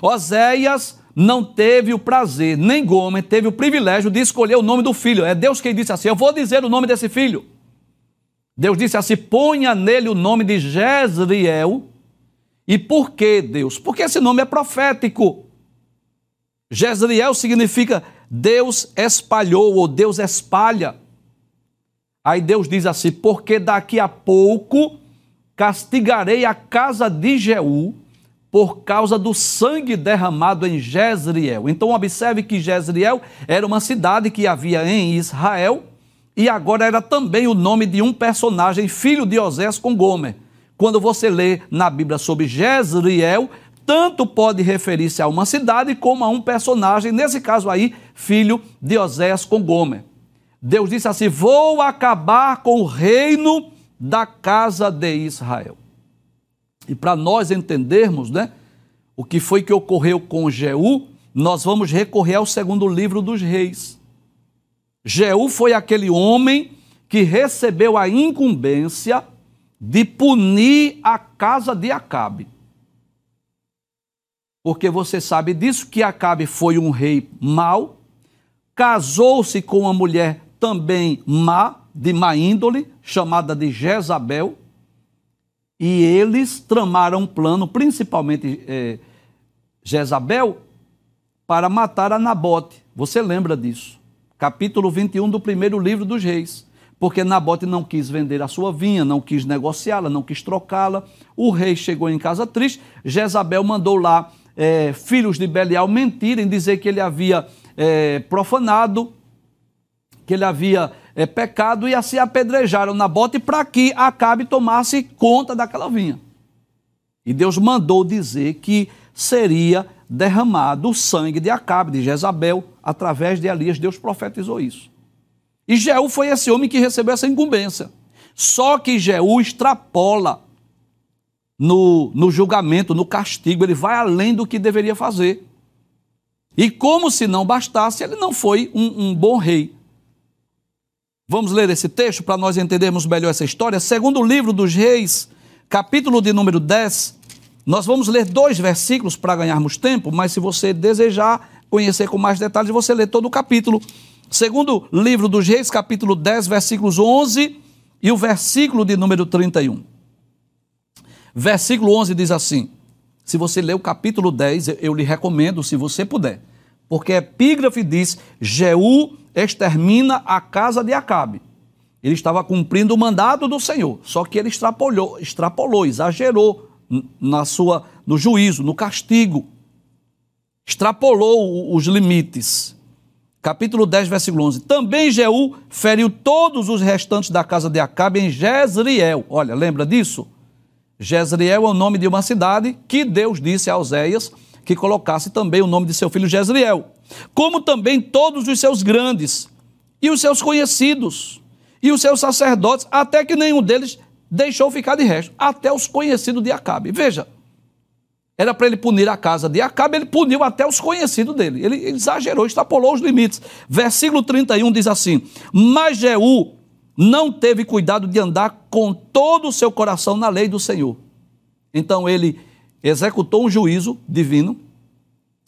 Oséias 0.00 0.98
não 1.14 1.44
teve 1.44 1.92
o 1.92 1.98
prazer, 1.98 2.56
nem 2.56 2.84
Gomer 2.84 3.22
teve 3.22 3.48
o 3.48 3.52
privilégio 3.52 4.10
de 4.10 4.20
escolher 4.20 4.56
o 4.56 4.62
nome 4.62 4.82
do 4.82 4.92
filho. 4.92 5.24
É 5.24 5.34
Deus 5.34 5.60
quem 5.60 5.74
disse 5.74 5.92
assim: 5.92 6.08
Eu 6.08 6.16
vou 6.16 6.32
dizer 6.32 6.64
o 6.64 6.68
nome 6.68 6.86
desse 6.86 7.08
filho. 7.08 7.44
Deus 8.56 8.76
disse 8.76 8.96
assim: 8.96 9.16
ponha 9.16 9.72
nele 9.72 10.08
o 10.08 10.14
nome 10.14 10.42
de 10.42 10.58
Jezreel. 10.58 11.88
E 12.66 12.76
por 12.76 13.12
que 13.12 13.40
Deus? 13.40 13.78
Porque 13.78 14.02
esse 14.02 14.20
nome 14.20 14.42
é 14.42 14.44
profético. 14.44 15.46
Jezreel 16.70 17.32
significa 17.34 18.02
Deus 18.28 18.92
espalhou 18.96 19.76
ou 19.76 19.86
Deus 19.88 20.18
espalha. 20.18 20.96
Aí 22.24 22.40
Deus 22.40 22.68
diz 22.68 22.84
assim: 22.84 23.12
porque 23.12 23.60
daqui 23.60 24.00
a 24.00 24.08
pouco 24.08 24.98
castigarei 25.54 26.44
a 26.44 26.54
casa 26.54 27.08
de 27.08 27.38
Jeú 27.38 27.94
por 28.50 28.78
causa 28.78 29.18
do 29.18 29.34
sangue 29.34 29.96
derramado 29.96 30.66
em 30.66 30.78
Jezreel. 30.78 31.68
Então 31.68 31.90
observe 31.90 32.42
que 32.42 32.60
Jezreel 32.60 33.20
era 33.46 33.66
uma 33.66 33.80
cidade 33.80 34.30
que 34.30 34.46
havia 34.46 34.88
em 34.88 35.14
Israel 35.14 35.84
e 36.36 36.48
agora 36.48 36.86
era 36.86 37.02
também 37.02 37.46
o 37.46 37.54
nome 37.54 37.84
de 37.84 38.00
um 38.00 38.12
personagem, 38.12 38.88
filho 38.88 39.26
de 39.26 39.38
Osés 39.38 39.78
com 39.78 39.94
Gomer. 39.94 40.36
Quando 40.76 41.00
você 41.00 41.28
lê 41.28 41.60
na 41.70 41.90
Bíblia 41.90 42.16
sobre 42.16 42.46
Jezreel, 42.46 43.50
tanto 43.84 44.26
pode 44.26 44.62
referir-se 44.62 45.20
a 45.20 45.26
uma 45.26 45.44
cidade 45.44 45.94
como 45.94 46.24
a 46.24 46.28
um 46.28 46.40
personagem, 46.40 47.10
nesse 47.10 47.40
caso 47.40 47.68
aí, 47.68 47.94
filho 48.14 48.62
de 48.80 48.96
Osés 48.96 49.44
com 49.44 49.60
Gomer. 49.60 50.04
Deus 50.62 50.90
disse 50.90 51.08
assim: 51.08 51.28
Vou 51.28 51.80
acabar 51.80 52.62
com 52.62 52.82
o 52.82 52.84
reino 52.84 53.72
da 53.98 54.24
casa 54.24 54.90
de 54.90 55.12
Israel. 55.16 55.76
E 56.88 56.94
para 56.94 57.14
nós 57.14 57.50
entendermos 57.50 58.30
né, 58.30 58.50
o 59.14 59.22
que 59.24 59.38
foi 59.38 59.62
que 59.62 59.72
ocorreu 59.72 60.18
com 60.18 60.50
Jeú, 60.50 61.08
nós 61.34 61.62
vamos 61.62 61.92
recorrer 61.92 62.36
ao 62.36 62.46
segundo 62.46 62.88
livro 62.88 63.20
dos 63.20 63.42
reis. 63.42 64.00
Jeú 65.04 65.48
foi 65.48 65.72
aquele 65.72 66.08
homem 66.10 66.72
que 67.08 67.22
recebeu 67.22 67.96
a 67.96 68.08
incumbência 68.08 69.22
de 69.80 70.04
punir 70.04 70.98
a 71.02 71.18
casa 71.18 71.74
de 71.74 71.90
Acabe. 71.90 72.48
Porque 74.62 74.90
você 74.90 75.20
sabe 75.20 75.54
disso 75.54 75.86
que 75.86 76.02
Acabe 76.02 76.46
foi 76.46 76.78
um 76.78 76.90
rei 76.90 77.28
mau, 77.40 78.00
casou-se 78.74 79.62
com 79.62 79.80
uma 79.80 79.94
mulher 79.94 80.42
também 80.58 81.22
má, 81.24 81.76
de 81.94 82.12
má 82.12 82.36
índole, 82.36 82.86
chamada 83.00 83.54
de 83.54 83.70
Jezabel, 83.70 84.58
e 85.78 86.02
eles 86.02 86.60
tramaram 86.60 87.20
um 87.20 87.26
plano, 87.26 87.68
principalmente 87.68 88.60
é, 88.66 88.98
Jezabel, 89.82 90.58
para 91.46 91.68
matar 91.68 92.12
a 92.12 92.18
Nabote. 92.18 92.84
Você 92.96 93.22
lembra 93.22 93.56
disso? 93.56 93.98
Capítulo 94.36 94.90
21 94.90 95.30
do 95.30 95.38
primeiro 95.38 95.78
livro 95.78 96.04
dos 96.04 96.22
reis. 96.22 96.66
Porque 96.98 97.22
Nabote 97.22 97.64
não 97.64 97.84
quis 97.84 98.10
vender 98.10 98.42
a 98.42 98.48
sua 98.48 98.72
vinha, 98.72 99.04
não 99.04 99.20
quis 99.20 99.44
negociá-la, 99.44 100.10
não 100.10 100.22
quis 100.22 100.42
trocá-la. 100.42 101.04
O 101.36 101.50
rei 101.50 101.76
chegou 101.76 102.10
em 102.10 102.18
casa 102.18 102.44
triste. 102.44 102.80
Jezabel 103.04 103.62
mandou 103.62 103.96
lá 103.96 104.32
é, 104.56 104.92
filhos 104.92 105.38
de 105.38 105.46
Belial 105.46 105.86
mentirem, 105.86 106.48
dizer 106.48 106.78
que 106.78 106.88
ele 106.88 107.00
havia 107.00 107.46
é, 107.76 108.18
profanado, 108.18 109.12
que 110.26 110.34
ele 110.34 110.44
havia 110.44 110.92
é, 111.18 111.26
pecado 111.26 111.88
e 111.88 111.96
assim 111.96 112.16
apedrejaram 112.16 112.94
Nabote 112.94 113.40
para 113.40 113.64
que 113.64 113.92
Acabe 113.96 114.44
tomasse 114.44 115.02
conta 115.02 115.52
daquela 115.56 115.90
vinha. 115.90 116.16
E 117.26 117.34
Deus 117.34 117.58
mandou 117.58 118.04
dizer 118.04 118.54
que 118.54 118.88
seria 119.12 119.84
derramado 120.08 120.88
o 120.88 120.94
sangue 120.94 121.40
de 121.40 121.50
Acabe, 121.50 121.90
de 121.90 122.04
Jezabel, 122.04 122.62
através 122.80 123.40
de 123.40 123.48
Elias. 123.48 123.80
Deus 123.80 123.98
profetizou 123.98 124.60
isso. 124.60 124.88
E 125.66 125.74
Jeú 125.76 126.08
foi 126.08 126.28
esse 126.28 126.52
homem 126.52 126.68
que 126.68 126.78
recebeu 126.78 127.14
essa 127.14 127.26
incumbência. 127.26 127.90
Só 128.32 128.78
que 128.78 128.96
Jeú 128.96 129.40
extrapola 129.40 130.44
no, 131.58 132.12
no 132.14 132.30
julgamento, 132.30 132.94
no 132.94 133.04
castigo, 133.04 133.64
ele 133.64 133.74
vai 133.74 133.96
além 133.96 134.32
do 134.32 134.46
que 134.46 134.56
deveria 134.56 134.94
fazer. 134.94 135.44
E 136.56 136.70
como 136.70 137.10
se 137.10 137.26
não 137.26 137.44
bastasse, 137.44 138.04
ele 138.04 138.14
não 138.14 138.32
foi 138.32 138.70
um, 138.72 139.08
um 139.08 139.14
bom 139.16 139.36
rei. 139.36 139.76
Vamos 141.30 141.52
ler 141.52 141.68
esse 141.68 141.90
texto 141.90 142.22
para 142.22 142.38
nós 142.38 142.56
entendermos 142.56 143.04
melhor 143.04 143.28
essa 143.28 143.44
história. 143.44 143.78
Segundo 143.78 144.18
o 144.18 144.24
livro 144.24 144.50
dos 144.50 144.74
Reis, 144.74 145.28
capítulo 145.68 146.22
de 146.22 146.32
número 146.32 146.58
10, 146.58 147.18
nós 147.66 147.84
vamos 147.84 148.08
ler 148.08 148.24
dois 148.24 148.58
versículos 148.58 149.14
para 149.14 149.36
ganharmos 149.36 149.76
tempo, 149.76 150.10
mas 150.10 150.32
se 150.32 150.40
você 150.40 150.72
desejar 150.72 151.62
conhecer 151.68 152.08
com 152.08 152.16
mais 152.16 152.38
detalhes, 152.38 152.70
você 152.70 152.94
lê 152.94 153.06
todo 153.06 153.26
o 153.26 153.30
capítulo. 153.30 153.78
Segundo 154.30 154.88
livro 154.90 155.28
dos 155.28 155.46
Reis, 155.46 155.70
capítulo 155.70 156.16
10, 156.16 156.46
versículos 156.46 156.98
11 156.98 157.60
e 158.02 158.10
o 158.10 158.16
versículo 158.16 158.82
de 158.82 158.96
número 158.96 159.26
31. 159.26 159.84
Versículo 161.34 161.94
11 161.94 162.14
diz 162.14 162.30
assim: 162.30 162.70
Se 163.22 163.36
você 163.36 163.60
ler 163.60 163.74
o 163.74 163.78
capítulo 163.78 164.32
10, 164.32 164.76
eu 164.80 164.94
lhe 164.94 165.04
recomendo, 165.04 165.62
se 165.62 165.76
você 165.76 166.06
puder, 166.06 166.40
porque 166.88 167.12
epígrafe 167.12 167.82
diz: 167.82 168.18
Jeú 168.40 169.16
extermina 169.34 170.22
a 170.24 170.40
casa 170.40 170.82
de 170.82 170.92
Acabe. 170.92 171.42
Ele 172.02 172.14
estava 172.14 172.42
cumprindo 172.44 172.94
o 172.94 172.98
mandato 172.98 173.48
do 173.48 173.58
Senhor, 173.58 173.98
só 174.02 174.24
que 174.24 174.38
ele 174.38 174.48
extrapolou, 174.48 175.18
extrapolou, 175.18 175.84
exagerou 175.84 176.68
na 177.20 177.44
sua, 177.44 177.84
no 178.06 178.16
juízo, 178.16 178.62
no 178.62 178.74
castigo. 178.74 179.46
Extrapolou 180.66 181.74
os 181.74 181.86
limites. 181.86 182.76
Capítulo 183.40 183.86
10, 183.86 184.08
versículo 184.08 184.44
11. 184.44 184.60
Também 184.60 185.10
Jeú 185.10 185.56
feriu 185.68 186.10
todos 186.10 186.68
os 186.68 186.80
restantes 186.80 187.30
da 187.30 187.42
casa 187.42 187.70
de 187.70 187.80
Acabe 187.80 188.20
em 188.20 188.30
Jezreel. 188.30 189.24
Olha, 189.28 189.54
lembra 189.54 189.86
disso? 189.86 190.26
Jezreel 190.98 191.64
é 191.64 191.70
o 191.70 191.74
nome 191.74 191.98
de 191.98 192.06
uma 192.06 192.20
cidade 192.20 192.76
que 192.86 193.04
Deus 193.04 193.40
disse 193.40 193.70
a 193.70 193.78
Oséias 193.78 194.32
que 194.68 194.76
colocasse 194.76 195.30
também 195.30 195.62
o 195.62 195.66
nome 195.66 195.86
de 195.86 195.94
seu 195.94 196.10
filho 196.10 196.28
Jezreel 196.28 196.84
como 197.32 197.62
também 197.62 198.02
todos 198.02 198.46
os 198.46 198.60
seus 198.60 198.82
grandes, 198.82 199.48
e 200.02 200.10
os 200.10 200.20
seus 200.20 200.42
conhecidos, 200.42 201.40
e 201.82 201.90
os 201.90 202.02
seus 202.02 202.20
sacerdotes, 202.20 202.86
até 202.90 203.24
que 203.24 203.34
nenhum 203.34 203.62
deles 203.62 203.98
deixou 204.30 204.70
ficar 204.70 204.94
de 204.94 205.04
resto, 205.04 205.32
até 205.38 205.72
os 205.72 205.86
conhecidos 205.86 206.42
de 206.42 206.52
Acabe. 206.52 206.92
Veja, 206.92 207.26
era 208.36 208.52
para 208.52 208.66
ele 208.66 208.76
punir 208.76 209.08
a 209.08 209.16
casa 209.16 209.48
de 209.48 209.58
Acabe, 209.58 209.96
ele 209.96 210.04
puniu 210.04 210.44
até 210.44 210.66
os 210.66 210.78
conhecidos 210.78 211.34
dele. 211.34 211.64
Ele 211.64 211.88
exagerou, 211.88 212.44
extrapolou 212.44 212.92
os 212.92 213.00
limites. 213.00 213.40
Versículo 213.70 214.22
31 214.22 214.70
diz 214.70 214.86
assim: 214.86 215.22
Mas 215.50 215.96
Jeú 215.96 216.56
não 216.94 217.32
teve 217.32 217.64
cuidado 217.64 218.06
de 218.06 218.18
andar 218.18 218.66
com 218.68 218.92
todo 218.92 219.48
o 219.48 219.52
seu 219.52 219.72
coração 219.72 220.14
na 220.14 220.28
lei 220.28 220.46
do 220.46 220.60
Senhor. 220.60 220.94
Então 221.72 222.06
ele 222.06 222.38
executou 222.82 223.44
um 223.44 223.50
juízo 223.50 223.98
divino, 224.08 224.58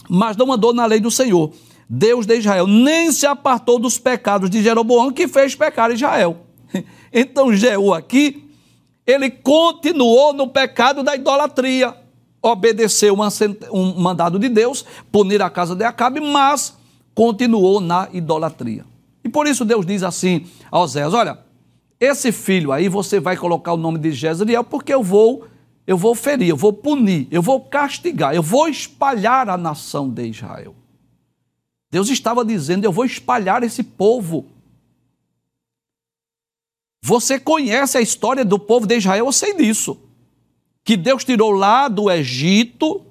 mas 0.09 0.37
não 0.37 0.53
andou 0.53 0.73
na 0.73 0.87
lei 0.87 1.01
do 1.01 1.11
Senhor, 1.11 1.53
Deus 1.89 2.27
de 2.27 2.39
Israel, 2.39 2.67
nem 2.67 3.11
se 3.13 3.27
apartou 3.27 3.79
dos 3.79 3.99
pecados 3.99 4.49
de 4.49 4.63
Jeroboão, 4.63 5.13
que 5.13 5.29
fez 5.29 5.55
pecar 5.55 5.91
Israel. 5.91 6.47
Então 7.13 7.53
Jeú 7.53 7.93
aqui, 7.93 8.49
ele 9.05 9.29
continuou 9.29 10.33
no 10.33 10.47
pecado 10.47 11.03
da 11.03 11.17
idolatria 11.17 11.93
obedeceu 12.43 13.17
um 13.73 14.01
mandado 14.01 14.39
de 14.39 14.49
Deus, 14.49 14.85
punir 15.13 15.43
a 15.43 15.51
casa 15.51 15.75
de 15.75 15.85
Acabe, 15.85 16.21
mas 16.21 16.77
continuou 17.15 17.81
na 17.81 18.09
idolatria. 18.13 18.85
E 19.23 19.29
por 19.29 19.47
isso 19.47 19.65
Deus 19.65 19.85
diz 19.85 20.03
assim 20.03 20.47
a 20.71 20.81
Oséias: 20.81 21.13
Olha, 21.13 21.39
esse 21.99 22.33
filho 22.33 22.73
aí 22.73 22.89
você 22.89 23.21
vai 23.21 23.37
colocar 23.37 23.73
o 23.73 23.77
nome 23.77 23.99
de 23.99 24.13
Jezreel, 24.13 24.65
porque 24.65 24.93
eu 24.93 25.03
vou, 25.03 25.45
eu 25.91 25.97
vou 25.97 26.15
ferir, 26.15 26.49
eu 26.49 26.57
vou 26.57 26.73
punir, 26.73 27.27
eu 27.33 27.43
vou 27.43 27.61
castigar, 27.63 28.33
eu 28.33 28.45
vou 28.45 28.69
espalhar 28.69 29.49
a 29.49 29.57
nação 29.57 30.09
de 30.09 30.25
Israel. 30.25 30.73
Deus 31.91 32.09
estava 32.09 32.45
dizendo: 32.45 32.85
Eu 32.85 32.93
vou 32.93 33.05
espalhar 33.05 33.65
esse 33.65 33.83
povo. 33.83 34.47
Você 37.03 37.41
conhece 37.41 37.99
a 37.99 38.01
história 38.01 38.45
do 38.45 38.57
povo 38.57 38.87
de 38.87 38.99
Israel, 38.99 39.27
eu 39.27 39.33
sei 39.33 39.53
disso 39.57 40.01
que 40.85 40.97
Deus 40.97 41.25
tirou 41.25 41.51
lá 41.51 41.89
do 41.89 42.09
Egito, 42.09 43.05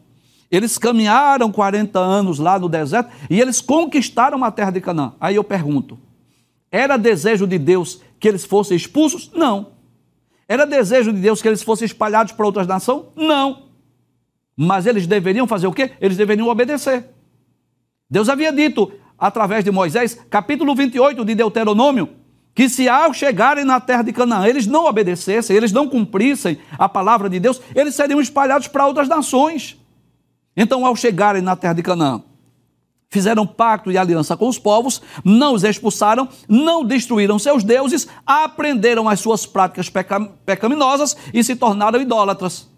eles 0.50 0.78
caminharam 0.78 1.52
40 1.52 2.00
anos 2.00 2.40
lá 2.40 2.58
no 2.58 2.70
deserto 2.70 3.12
e 3.30 3.42
eles 3.42 3.60
conquistaram 3.60 4.42
a 4.42 4.52
terra 4.52 4.72
de 4.72 4.80
Canaã. 4.80 5.16
Aí 5.20 5.36
eu 5.36 5.44
pergunto: 5.44 6.00
era 6.72 6.96
desejo 6.96 7.46
de 7.46 7.60
Deus 7.60 8.02
que 8.18 8.30
eles 8.30 8.46
fossem 8.46 8.78
expulsos? 8.78 9.30
Não. 9.34 9.79
Era 10.50 10.66
desejo 10.66 11.14
de 11.14 11.20
Deus 11.20 11.44
que 11.44 11.48
eles 11.48 11.62
fossem 11.62 11.86
espalhados 11.86 12.34
para 12.34 12.44
outras 12.44 12.66
nações? 12.66 13.06
Não. 13.16 13.68
Mas 14.58 14.88
eles 14.88 15.06
deveriam 15.06 15.46
fazer 15.46 15.68
o 15.68 15.72
quê? 15.72 15.92
Eles 16.02 16.18
deveriam 16.18 16.48
obedecer. 16.48 17.06
Deus 18.10 18.28
havia 18.28 18.52
dito, 18.52 18.92
através 19.16 19.64
de 19.64 19.70
Moisés, 19.70 20.20
capítulo 20.28 20.74
28 20.74 21.24
de 21.24 21.36
Deuteronômio, 21.36 22.10
que 22.56 22.68
se 22.68 22.90
ao 22.90 23.14
chegarem 23.14 23.64
na 23.64 23.80
terra 23.80 24.02
de 24.02 24.12
Canaã 24.12 24.48
eles 24.48 24.66
não 24.66 24.86
obedecessem, 24.86 25.56
eles 25.56 25.72
não 25.72 25.88
cumprissem 25.88 26.58
a 26.80 26.90
palavra 26.90 27.30
de 27.30 27.40
Deus, 27.40 27.62
eles 27.76 27.94
seriam 27.94 28.20
espalhados 28.20 28.68
para 28.68 28.88
outras 28.88 29.08
nações. 29.08 29.78
Então, 30.58 30.84
ao 30.84 30.96
chegarem 30.96 31.44
na 31.44 31.56
terra 31.56 31.74
de 31.74 31.84
Canaã, 31.84 32.24
fizeram 33.10 33.46
pacto 33.46 33.92
e 33.92 33.98
aliança 33.98 34.38
com 34.38 34.48
os 34.48 34.60
povos, 34.60 35.02
não 35.24 35.54
os 35.54 35.64
expulsaram, 35.64 36.30
não 36.48 36.84
destruíram 36.86 37.40
seus 37.40 37.64
deuses, 37.64 38.08
aprenderam 38.26 39.10
as 39.10 39.20
suas 39.20 39.46
práticas 39.46 39.92
pecaminosas 40.46 41.18
e 41.34 41.44
se 41.44 41.56
tornaram 41.56 42.00
idólatras. 42.00 42.70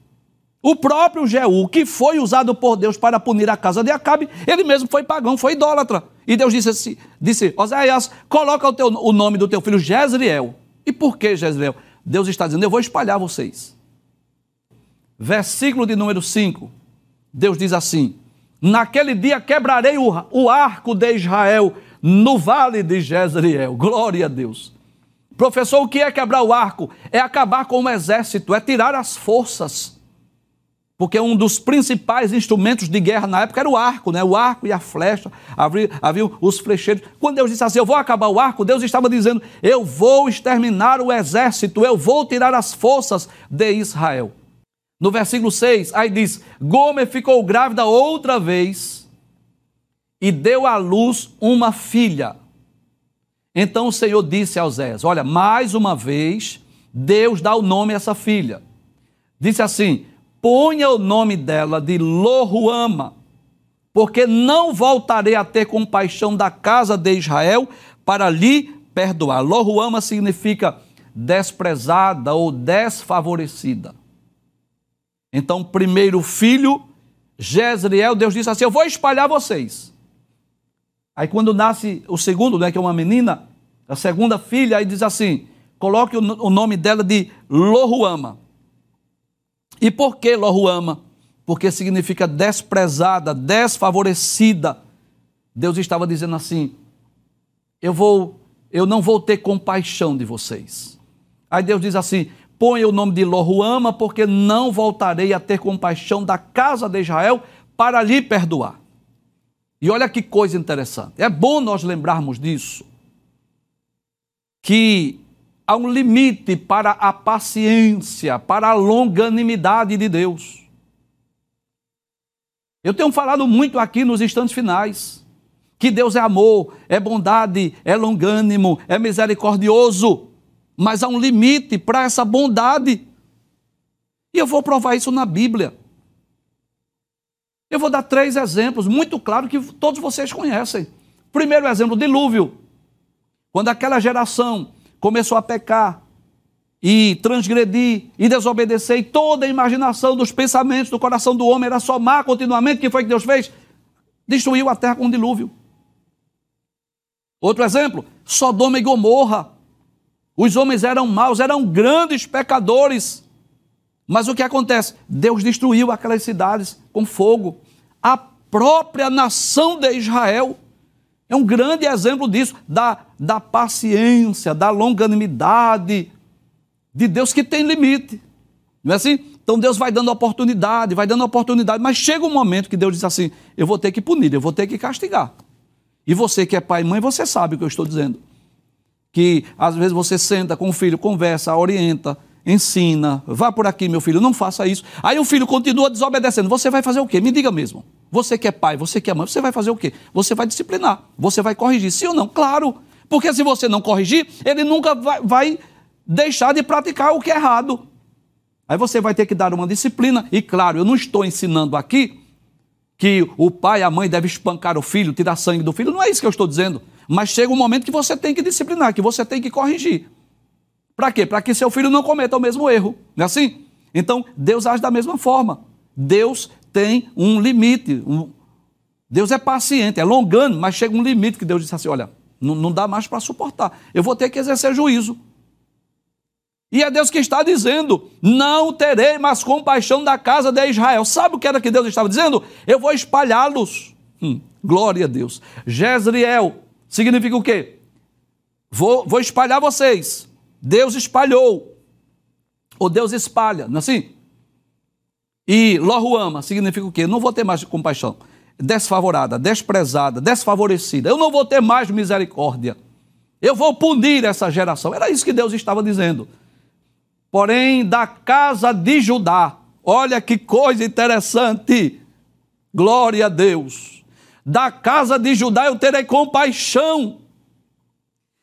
O 0.63 0.75
próprio 0.75 1.25
Jeú, 1.25 1.67
que 1.67 1.85
foi 1.85 2.19
usado 2.19 2.53
por 2.53 2.75
Deus 2.75 2.95
para 2.95 3.19
punir 3.19 3.49
a 3.49 3.57
casa 3.57 3.83
de 3.83 3.89
Acabe, 3.89 4.29
ele 4.45 4.63
mesmo 4.63 4.87
foi 4.89 5.03
pagão, 5.03 5.35
foi 5.35 5.53
idólatra. 5.53 6.03
E 6.27 6.37
Deus 6.37 6.53
disse 6.53 6.69
assim, 6.69 6.97
disse, 7.19 7.53
Oséias, 7.57 8.11
coloca 8.29 8.67
o, 8.67 8.73
teu, 8.73 8.87
o 8.87 9.11
nome 9.11 9.39
do 9.39 9.47
teu 9.47 9.59
filho 9.59 9.79
Jezreel. 9.79 10.53
E 10.85 10.93
por 10.93 11.17
que 11.17 11.35
Jezreel? 11.35 11.75
Deus 12.05 12.27
está 12.27 12.45
dizendo, 12.45 12.63
eu 12.63 12.69
vou 12.69 12.79
espalhar 12.79 13.17
vocês. 13.17 13.75
Versículo 15.17 15.85
de 15.85 15.95
número 15.95 16.21
5, 16.21 16.69
Deus 17.33 17.57
diz 17.57 17.73
assim, 17.73 18.15
naquele 18.62 19.15
dia 19.15 19.41
quebrarei 19.41 19.97
o, 19.97 20.26
o 20.30 20.50
arco 20.50 20.93
de 20.93 21.13
Israel 21.13 21.74
no 22.02 22.38
vale 22.38 22.84
de 22.84 23.02
Jezreel. 23.02 23.76
Glória 23.76 24.26
a 24.26 24.30
Deus. 24.30 24.74
Professor, 25.36 25.82
o 25.82 25.88
que 25.88 26.00
é 26.00 26.12
quebrar 26.12 26.43
o 26.43 26.54
arco? 26.54 26.89
É 27.12 27.19
acabar 27.19 27.65
com 27.65 27.82
o 27.84 27.89
exército, 27.89 28.54
é 28.54 28.60
tirar 28.60 28.93
as 28.93 29.17
forças 29.17 30.00
porque 31.02 31.19
um 31.19 31.36
dos 31.36 31.58
principais 31.58 32.32
instrumentos 32.32 32.88
de 32.88 33.00
guerra 33.00 33.26
na 33.26 33.41
época 33.41 33.60
era 33.60 33.67
o 33.67 33.76
arco, 33.76 34.12
né? 34.12 34.24
o 34.24 34.36
arco 34.36 34.67
e 34.67 34.71
a 34.71 34.78
flecha, 34.78 35.32
havia, 35.58 35.89
havia 36.00 36.30
os 36.39 36.60
flecheiros. 36.60 37.02
Quando 37.19 37.38
Deus 37.38 37.50
disse 37.50 37.63
assim, 37.63 37.80
eu 37.80 37.86
vou 37.88 37.95
acabar 37.95 38.28
o 38.28 38.39
arco, 38.39 38.63
Deus 38.63 38.84
estava 38.84 39.10
dizendo, 39.10 39.41
eu 39.63 39.84
vou 39.84 40.30
exterminar 40.30 41.02
o 41.02 41.12
exército, 41.12 41.84
eu 41.84 41.97
vou 41.97 42.24
tirar 42.24 42.54
as 42.54 42.71
forças 42.71 43.28
de 43.50 43.71
Israel. 43.71 44.32
No 45.01 45.09
versículo 45.09 45.49
6, 45.49 45.95
aí 45.95 46.11
diz, 46.11 46.43
Gomer 46.61 47.07
ficou 47.07 47.43
grávida 47.43 47.85
outra 47.85 48.39
vez 48.39 49.09
e 50.21 50.31
deu 50.31 50.67
à 50.67 50.77
luz 50.77 51.35
uma 51.41 51.71
filha. 51.71 52.35
Então 53.55 53.87
o 53.87 53.91
Senhor 53.91 54.21
disse 54.21 54.59
a 54.59 54.65
Osés, 54.65 55.03
olha, 55.03 55.23
mais 55.23 55.73
uma 55.73 55.95
vez, 55.95 56.63
Deus 56.93 57.41
dá 57.41 57.55
o 57.55 57.63
nome 57.63 57.93
a 57.93 57.95
essa 57.95 58.13
filha. 58.13 58.61
Disse 59.39 59.63
assim, 59.63 60.05
ponha 60.39 60.91
o 60.91 60.99
nome 60.99 61.35
dela 61.35 61.81
de 61.81 61.97
Lohuama, 61.97 63.15
porque 63.91 64.27
não 64.27 64.71
voltarei 64.71 65.33
a 65.33 65.43
ter 65.43 65.65
compaixão 65.65 66.37
da 66.37 66.51
casa 66.51 66.95
de 66.95 67.13
Israel 67.13 67.67
para 68.05 68.29
lhe 68.29 68.71
perdoar. 68.93 69.41
Lohuama 69.41 69.99
significa 69.99 70.77
desprezada 71.15 72.35
ou 72.35 72.51
desfavorecida. 72.51 73.99
Então, 75.31 75.63
primeiro 75.63 76.21
filho, 76.21 76.83
Jezreel, 77.37 78.15
Deus 78.15 78.33
disse 78.33 78.49
assim: 78.49 78.63
Eu 78.63 78.71
vou 78.71 78.83
espalhar 78.83 79.27
vocês. 79.27 79.93
Aí, 81.15 81.27
quando 81.27 81.53
nasce 81.53 82.03
o 82.07 82.17
segundo, 82.17 82.57
né, 82.57 82.71
que 82.71 82.77
é 82.77 82.81
uma 82.81 82.93
menina, 82.93 83.47
a 83.87 83.95
segunda 83.95 84.39
filha, 84.39 84.77
aí 84.77 84.85
diz 84.85 85.03
assim: 85.03 85.47
coloque 85.77 86.15
o 86.15 86.49
nome 86.49 86.77
dela 86.77 87.03
de 87.03 87.29
Lohuama. 87.49 88.39
E 89.81 89.91
por 89.91 90.17
que 90.17 90.35
Lohuama? 90.35 91.01
Porque 91.45 91.69
significa 91.71 92.27
desprezada, 92.27 93.33
desfavorecida. 93.33 94.81
Deus 95.53 95.77
estava 95.77 96.07
dizendo 96.07 96.35
assim: 96.35 96.75
eu 97.81 97.93
vou, 97.93 98.39
eu 98.71 98.85
não 98.85 99.01
vou 99.01 99.19
ter 99.19 99.37
compaixão 99.37 100.15
de 100.15 100.23
vocês. 100.23 100.97
Aí 101.49 101.61
Deus 101.61 101.81
diz 101.81 101.95
assim: 101.95 102.31
põe 102.62 102.86
o 102.86 102.91
nome 102.91 103.12
de 103.13 103.26
Lohuama, 103.26 103.91
porque 103.91 104.28
não 104.28 104.71
voltarei 104.71 105.34
a 105.34 105.39
ter 105.39 105.58
compaixão 105.58 106.24
da 106.24 106.38
casa 106.38 106.88
de 106.88 107.02
Israel 107.02 107.41
para 107.76 108.04
lhe 108.04 108.21
perdoar. 108.21 108.80
E 109.82 109.89
olha 109.89 110.08
que 110.08 110.21
coisa 110.21 110.60
interessante. 110.60 111.13
É 111.17 111.28
bom 111.28 111.60
nós 111.60 111.82
lembrarmos 111.82 112.38
disso. 112.38 112.86
Que 114.62 115.19
há 115.65 115.76
um 115.76 115.91
limite 115.91 116.56
para 116.56 116.91
a 116.91 117.12
paciência, 117.12 118.38
para 118.38 118.69
a 118.69 118.74
longanimidade 118.76 119.97
de 119.97 120.08
Deus. 120.08 120.62
Eu 122.84 122.93
tenho 122.93 123.12
falado 123.12 123.47
muito 123.47 123.80
aqui 123.80 124.06
nos 124.06 124.21
instantes 124.21 124.54
finais 124.54 125.26
que 125.80 125.89
Deus 125.89 126.15
é 126.15 126.19
amor, 126.19 126.76
é 126.88 127.00
bondade, 127.00 127.74
é 127.84 127.95
longânimo, 127.95 128.78
é 128.88 129.00
misericordioso, 129.00 130.28
mas 130.75 131.03
há 131.03 131.07
um 131.07 131.19
limite 131.19 131.77
para 131.77 132.03
essa 132.03 132.25
bondade. 132.25 133.07
E 134.34 134.38
eu 134.38 134.47
vou 134.47 134.63
provar 134.63 134.95
isso 134.95 135.12
na 135.12 135.25
Bíblia. 135.25 135.73
Eu 137.69 137.79
vou 137.79 137.89
dar 137.89 138.03
três 138.03 138.36
exemplos 138.36 138.88
muito 138.88 139.19
claros 139.19 139.49
que 139.49 139.60
todos 139.73 139.99
vocês 139.99 140.31
conhecem. 140.34 140.88
Primeiro 141.31 141.67
exemplo, 141.67 141.95
dilúvio. 141.95 142.57
Quando 143.51 143.69
aquela 143.69 143.99
geração 143.99 144.73
começou 144.99 145.38
a 145.38 145.41
pecar 145.41 146.01
e 146.81 147.19
transgredir 147.21 148.07
e 148.17 148.27
desobedecer, 148.27 148.97
e 148.97 149.03
toda 149.03 149.45
a 149.45 149.49
imaginação 149.49 150.15
dos 150.15 150.31
pensamentos 150.31 150.89
do 150.89 150.99
coração 150.99 151.36
do 151.36 151.45
homem 151.45 151.67
era 151.67 151.79
só 151.79 151.99
má 151.99 152.23
continuamente, 152.23 152.79
o 152.79 152.81
que 152.81 152.89
foi 152.89 153.03
que 153.03 153.10
Deus 153.10 153.23
fez? 153.23 153.51
Destruiu 154.27 154.67
a 154.67 154.75
terra 154.75 154.95
com 154.95 155.05
um 155.05 155.12
dilúvio. 155.12 155.51
Outro 157.39 157.63
exemplo, 157.63 158.05
Sodoma 158.23 158.77
e 158.77 158.81
Gomorra. 158.81 159.51
Os 160.35 160.55
homens 160.55 160.83
eram 160.83 161.05
maus, 161.07 161.39
eram 161.39 161.65
grandes 161.65 162.25
pecadores. 162.25 163.23
Mas 164.07 164.27
o 164.27 164.35
que 164.35 164.43
acontece? 164.43 164.95
Deus 165.07 165.43
destruiu 165.43 165.91
aquelas 165.91 166.23
cidades 166.23 166.79
com 166.91 167.05
fogo. 167.05 167.57
A 168.01 168.17
própria 168.17 169.09
nação 169.09 169.79
de 169.79 169.91
Israel 169.93 170.57
é 171.29 171.35
um 171.35 171.45
grande 171.45 171.85
exemplo 171.85 172.27
disso, 172.27 172.55
da, 172.67 173.05
da 173.17 173.39
paciência, 173.39 174.53
da 174.53 174.69
longanimidade 174.69 176.11
de 176.93 177.07
Deus 177.07 177.31
que 177.31 177.43
tem 177.43 177.63
limite. 177.63 178.21
Não 178.83 178.93
é 178.93 178.95
assim? 178.97 179.19
Então 179.43 179.57
Deus 179.57 179.77
vai 179.77 179.91
dando 179.91 180.11
oportunidade, 180.11 180.93
vai 180.93 181.07
dando 181.07 181.23
oportunidade, 181.23 181.81
mas 181.81 181.95
chega 181.95 182.25
um 182.25 182.33
momento 182.33 182.69
que 182.69 182.77
Deus 182.77 182.93
diz 182.93 183.03
assim: 183.03 183.31
eu 183.55 183.65
vou 183.65 183.77
ter 183.77 183.91
que 183.91 184.01
punir, 184.01 184.33
eu 184.33 184.41
vou 184.41 184.51
ter 184.51 184.67
que 184.67 184.77
castigar. 184.77 185.33
E 186.05 186.13
você 186.13 186.45
que 186.45 186.55
é 186.55 186.59
pai 186.59 186.81
e 186.81 186.83
mãe, 186.83 186.99
você 186.99 187.25
sabe 187.25 187.55
o 187.55 187.57
que 187.57 187.63
eu 187.63 187.67
estou 187.67 187.85
dizendo. 187.85 188.19
Que 189.12 189.43
às 189.58 189.76
vezes 189.76 189.91
você 189.91 190.17
senta 190.17 190.56
com 190.56 190.69
o 190.69 190.74
filho, 190.74 190.97
conversa, 190.97 191.56
orienta, 191.56 192.17
ensina, 192.45 193.21
vá 193.28 193.52
por 193.52 193.67
aqui, 193.67 193.89
meu 193.89 194.02
filho, 194.02 194.21
não 194.21 194.34
faça 194.34 194.65
isso. 194.65 194.84
Aí 195.04 195.19
o 195.19 195.26
filho 195.26 195.45
continua 195.45 195.89
desobedecendo. 195.89 196.50
Você 196.50 196.69
vai 196.69 196.82
fazer 196.82 197.00
o 197.00 197.08
quê? 197.08 197.19
Me 197.19 197.32
diga 197.32 197.52
mesmo. 197.52 197.84
Você 198.10 198.38
que 198.38 198.47
é 198.47 198.52
pai, 198.52 198.78
você 198.78 199.00
que 199.00 199.12
é 199.12 199.13
mãe, 199.13 199.28
você 199.28 199.41
vai 199.41 199.52
fazer 199.52 199.69
o 199.69 199.76
quê? 199.76 199.93
Você 200.13 200.34
vai 200.34 200.47
disciplinar, 200.47 201.04
você 201.17 201.41
vai 201.41 201.56
corrigir, 201.56 201.91
sim 201.91 202.08
ou 202.08 202.13
não? 202.13 202.28
Claro. 202.28 202.76
Porque 203.08 203.34
se 203.34 203.43
você 203.43 203.67
não 203.67 203.82
corrigir, 203.82 204.28
ele 204.45 204.63
nunca 204.63 204.95
vai, 204.95 205.21
vai 205.21 205.60
deixar 206.08 206.54
de 206.54 206.63
praticar 206.63 207.13
o 207.13 207.19
que 207.19 207.30
é 207.30 207.36
errado. 207.36 207.88
Aí 208.67 208.78
você 208.78 209.02
vai 209.02 209.13
ter 209.13 209.26
que 209.26 209.36
dar 209.36 209.54
uma 209.54 209.67
disciplina. 209.67 210.26
E 210.32 210.41
claro, 210.41 210.78
eu 210.78 210.86
não 210.86 210.95
estou 210.95 211.26
ensinando 211.26 211.76
aqui 211.76 212.20
que 213.01 213.27
o 213.35 213.49
pai 213.49 213.79
e 213.79 213.83
a 213.83 213.89
mãe 213.89 214.07
devem 214.07 214.27
espancar 214.27 214.77
o 214.77 214.81
filho, 214.83 215.11
tirar 215.11 215.35
sangue 215.35 215.63
do 215.63 215.73
filho. 215.73 215.89
Não 215.89 216.03
é 216.03 216.11
isso 216.11 216.21
que 216.21 216.27
eu 216.27 216.29
estou 216.29 216.45
dizendo. 216.45 216.79
Mas 217.07 217.29
chega 217.29 217.51
um 217.51 217.55
momento 217.55 217.83
que 217.83 217.89
você 217.89 218.15
tem 218.15 218.31
que 218.31 218.43
disciplinar, 218.43 218.93
que 218.93 219.01
você 219.01 219.25
tem 219.25 219.41
que 219.41 219.49
corrigir. 219.49 220.07
Para 220.95 221.11
quê? 221.11 221.25
Para 221.25 221.41
que 221.41 221.51
seu 221.55 221.71
filho 221.71 221.89
não 221.89 222.03
cometa 222.03 222.37
o 222.37 222.39
mesmo 222.39 222.69
erro. 222.69 222.95
Não 223.15 223.23
é 223.23 223.25
assim? 223.25 223.65
Então, 223.91 224.23
Deus 224.37 224.67
age 224.67 224.83
da 224.83 224.91
mesma 224.91 225.17
forma. 225.17 225.61
Deus 225.97 226.51
tem 226.71 227.09
um 227.17 227.41
limite. 227.41 228.03
Um... 228.05 228.29
Deus 229.09 229.31
é 229.31 229.39
paciente, 229.39 229.99
é 229.99 230.03
longano, 230.03 230.59
mas 230.59 230.75
chega 230.75 230.95
um 230.95 231.01
limite 231.01 231.39
que 231.39 231.45
Deus 231.45 231.63
disse 231.63 231.73
assim: 231.73 231.87
olha, 231.87 232.07
não, 232.39 232.53
não 232.53 232.71
dá 232.71 232.87
mais 232.87 233.07
para 233.07 233.19
suportar. 233.19 233.79
Eu 233.95 234.03
vou 234.03 234.15
ter 234.15 234.29
que 234.29 234.37
exercer 234.37 234.75
juízo. 234.75 235.17
E 236.71 236.84
é 236.84 236.89
Deus 236.89 237.10
que 237.10 237.19
está 237.19 237.43
dizendo: 237.43 238.10
não 238.21 238.71
terei 238.71 239.17
mais 239.17 239.43
compaixão 239.43 240.03
da 240.03 240.17
casa 240.17 240.51
de 240.51 240.65
Israel. 240.67 241.03
Sabe 241.03 241.36
o 241.36 241.39
que 241.39 241.47
era 241.47 241.60
que 241.60 241.69
Deus 241.69 241.88
estava 241.88 242.07
dizendo? 242.07 242.43
Eu 242.65 242.79
vou 242.79 242.91
espalhá-los. 242.91 243.93
Hum, 244.21 244.39
glória 244.63 245.05
a 245.05 245.07
Deus. 245.07 245.41
Jezreel 245.67 246.63
significa 246.88 247.36
o 247.36 247.41
quê? 247.41 247.79
Vou, 248.69 249.05
vou 249.05 249.19
espalhar 249.19 249.60
vocês. 249.60 250.29
Deus 250.62 250.95
espalhou. 250.95 251.77
Ou 252.79 252.89
Deus 252.89 253.12
espalha, 253.12 253.67
não 253.67 253.75
é 253.75 253.79
assim? 253.79 254.12
E 255.47 255.77
Lohuama 255.79 256.41
significa 256.41 256.86
o 256.86 256.91
quê? 256.91 257.05
Não 257.05 257.19
vou 257.19 257.34
ter 257.34 257.43
mais 257.43 257.63
compaixão. 257.63 258.15
Desfavorada, 258.57 259.38
desprezada, 259.38 260.21
desfavorecida. 260.21 261.10
Eu 261.10 261.17
não 261.17 261.31
vou 261.31 261.45
ter 261.45 261.60
mais 261.60 261.89
misericórdia. 261.91 262.77
Eu 263.41 263.55
vou 263.55 263.75
punir 263.75 264.23
essa 264.23 264.49
geração. 264.49 264.93
Era 264.93 265.10
isso 265.10 265.25
que 265.25 265.34
Deus 265.34 265.51
estava 265.51 265.84
dizendo. 265.84 266.27
Porém, 267.31 267.85
da 267.85 268.05
casa 268.05 268.73
de 268.73 268.99
Judá, 268.99 269.57
olha 269.83 270.19
que 270.19 270.37
coisa 270.37 270.83
interessante. 270.83 272.01
Glória 272.73 273.27
a 273.27 273.29
Deus. 273.29 274.03
Da 274.45 274.69
casa 274.69 275.17
de 275.17 275.33
Judá 275.33 275.67
eu 275.67 275.77
terei 275.77 276.03
compaixão 276.03 277.19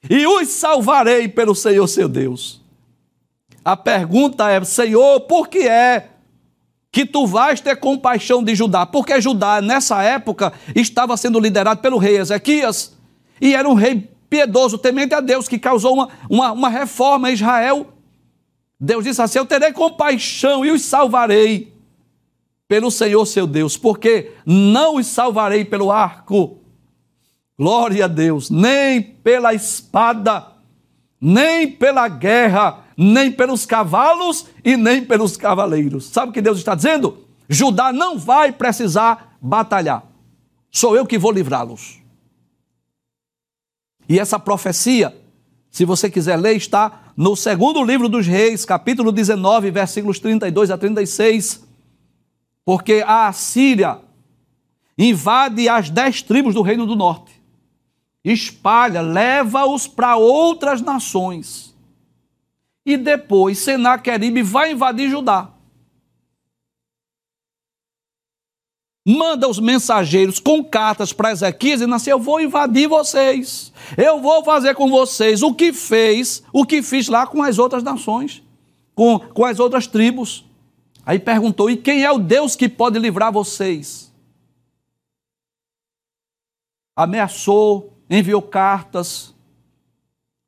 e 0.08 0.26
os 0.26 0.48
salvarei 0.48 1.28
pelo 1.28 1.54
Senhor 1.54 1.86
seu 1.86 2.08
Deus. 2.08 2.62
A 3.64 3.76
pergunta 3.76 4.48
é: 4.48 4.64
Senhor, 4.64 5.20
por 5.22 5.48
que 5.48 5.68
é 5.68 6.08
que 6.90 7.04
tu 7.04 7.26
vais 7.26 7.60
ter 7.60 7.76
compaixão 7.76 8.42
de 8.42 8.54
Judá? 8.54 8.86
Porque 8.86 9.20
Judá, 9.20 9.60
nessa 9.60 10.02
época, 10.02 10.52
estava 10.74 11.16
sendo 11.16 11.38
liderado 11.38 11.80
pelo 11.80 11.98
rei 11.98 12.16
Ezequias 12.16 12.96
e 13.40 13.54
era 13.54 13.68
um 13.68 13.74
rei 13.74 14.08
piedoso, 14.30 14.78
temente 14.78 15.14
a 15.14 15.20
Deus, 15.20 15.48
que 15.48 15.58
causou 15.58 15.94
uma, 15.94 16.08
uma, 16.30 16.52
uma 16.52 16.68
reforma 16.68 17.30
em 17.30 17.34
Israel. 17.34 17.86
Deus 18.80 19.04
disse 19.04 19.20
assim: 19.20 19.38
Eu 19.38 19.46
terei 19.46 19.72
compaixão 19.72 20.64
e 20.64 20.70
os 20.70 20.82
salvarei 20.82 21.72
pelo 22.66 22.90
Senhor 22.90 23.24
seu 23.26 23.46
Deus, 23.46 23.76
porque 23.76 24.32
não 24.44 24.96
os 24.96 25.06
salvarei 25.06 25.64
pelo 25.64 25.90
arco, 25.90 26.58
Glória 27.58 28.04
a 28.04 28.08
Deus, 28.08 28.50
nem 28.50 29.02
pela 29.02 29.52
espada, 29.52 30.46
nem 31.20 31.68
pela 31.68 32.06
guerra, 32.06 32.84
nem 32.96 33.32
pelos 33.32 33.66
cavalos 33.66 34.46
e 34.64 34.76
nem 34.76 35.04
pelos 35.04 35.36
cavaleiros. 35.36 36.04
Sabe 36.04 36.30
o 36.30 36.32
que 36.32 36.40
Deus 36.40 36.58
está 36.58 36.76
dizendo? 36.76 37.26
Judá 37.48 37.92
não 37.92 38.16
vai 38.16 38.52
precisar 38.52 39.36
batalhar. 39.42 40.04
Sou 40.70 40.96
eu 40.96 41.04
que 41.04 41.18
vou 41.18 41.32
livrá-los. 41.32 41.98
E 44.08 44.20
essa 44.20 44.38
profecia, 44.38 45.16
se 45.78 45.84
você 45.84 46.10
quiser 46.10 46.34
ler, 46.34 46.56
está 46.56 47.12
no 47.16 47.36
segundo 47.36 47.84
livro 47.84 48.08
dos 48.08 48.26
Reis, 48.26 48.64
capítulo 48.64 49.12
19, 49.12 49.70
versículos 49.70 50.18
32 50.18 50.72
a 50.72 50.76
36. 50.76 51.64
Porque 52.64 53.04
a 53.06 53.28
Assíria 53.28 54.00
invade 54.98 55.68
as 55.68 55.88
dez 55.88 56.20
tribos 56.20 56.52
do 56.52 56.62
reino 56.62 56.84
do 56.84 56.96
norte 56.96 57.38
espalha, 58.24 59.00
leva-os 59.00 59.86
para 59.86 60.16
outras 60.16 60.82
nações. 60.82 61.72
E 62.84 62.96
depois 62.96 63.58
Senaqueribe 63.58 64.42
vai 64.42 64.72
invadir 64.72 65.08
Judá. 65.08 65.52
Manda 69.10 69.48
os 69.48 69.58
mensageiros 69.58 70.38
com 70.38 70.62
cartas 70.62 71.14
para 71.14 71.32
Ezequias 71.32 71.80
e 71.80 71.84
assim: 71.90 72.10
Eu 72.10 72.18
vou 72.18 72.42
invadir 72.42 72.86
vocês. 72.86 73.72
Eu 73.96 74.20
vou 74.20 74.44
fazer 74.44 74.74
com 74.74 74.90
vocês 74.90 75.42
o 75.42 75.54
que 75.54 75.72
fez, 75.72 76.42
o 76.52 76.66
que 76.66 76.82
fiz 76.82 77.08
lá 77.08 77.26
com 77.26 77.42
as 77.42 77.58
outras 77.58 77.82
nações, 77.82 78.42
com, 78.94 79.18
com 79.18 79.46
as 79.46 79.58
outras 79.58 79.86
tribos. 79.86 80.44
Aí 81.06 81.18
perguntou: 81.18 81.70
E 81.70 81.76
quem 81.78 82.04
é 82.04 82.12
o 82.12 82.18
Deus 82.18 82.54
que 82.54 82.68
pode 82.68 82.98
livrar 82.98 83.32
vocês? 83.32 84.12
Ameaçou, 86.94 87.96
enviou 88.10 88.42
cartas 88.42 89.34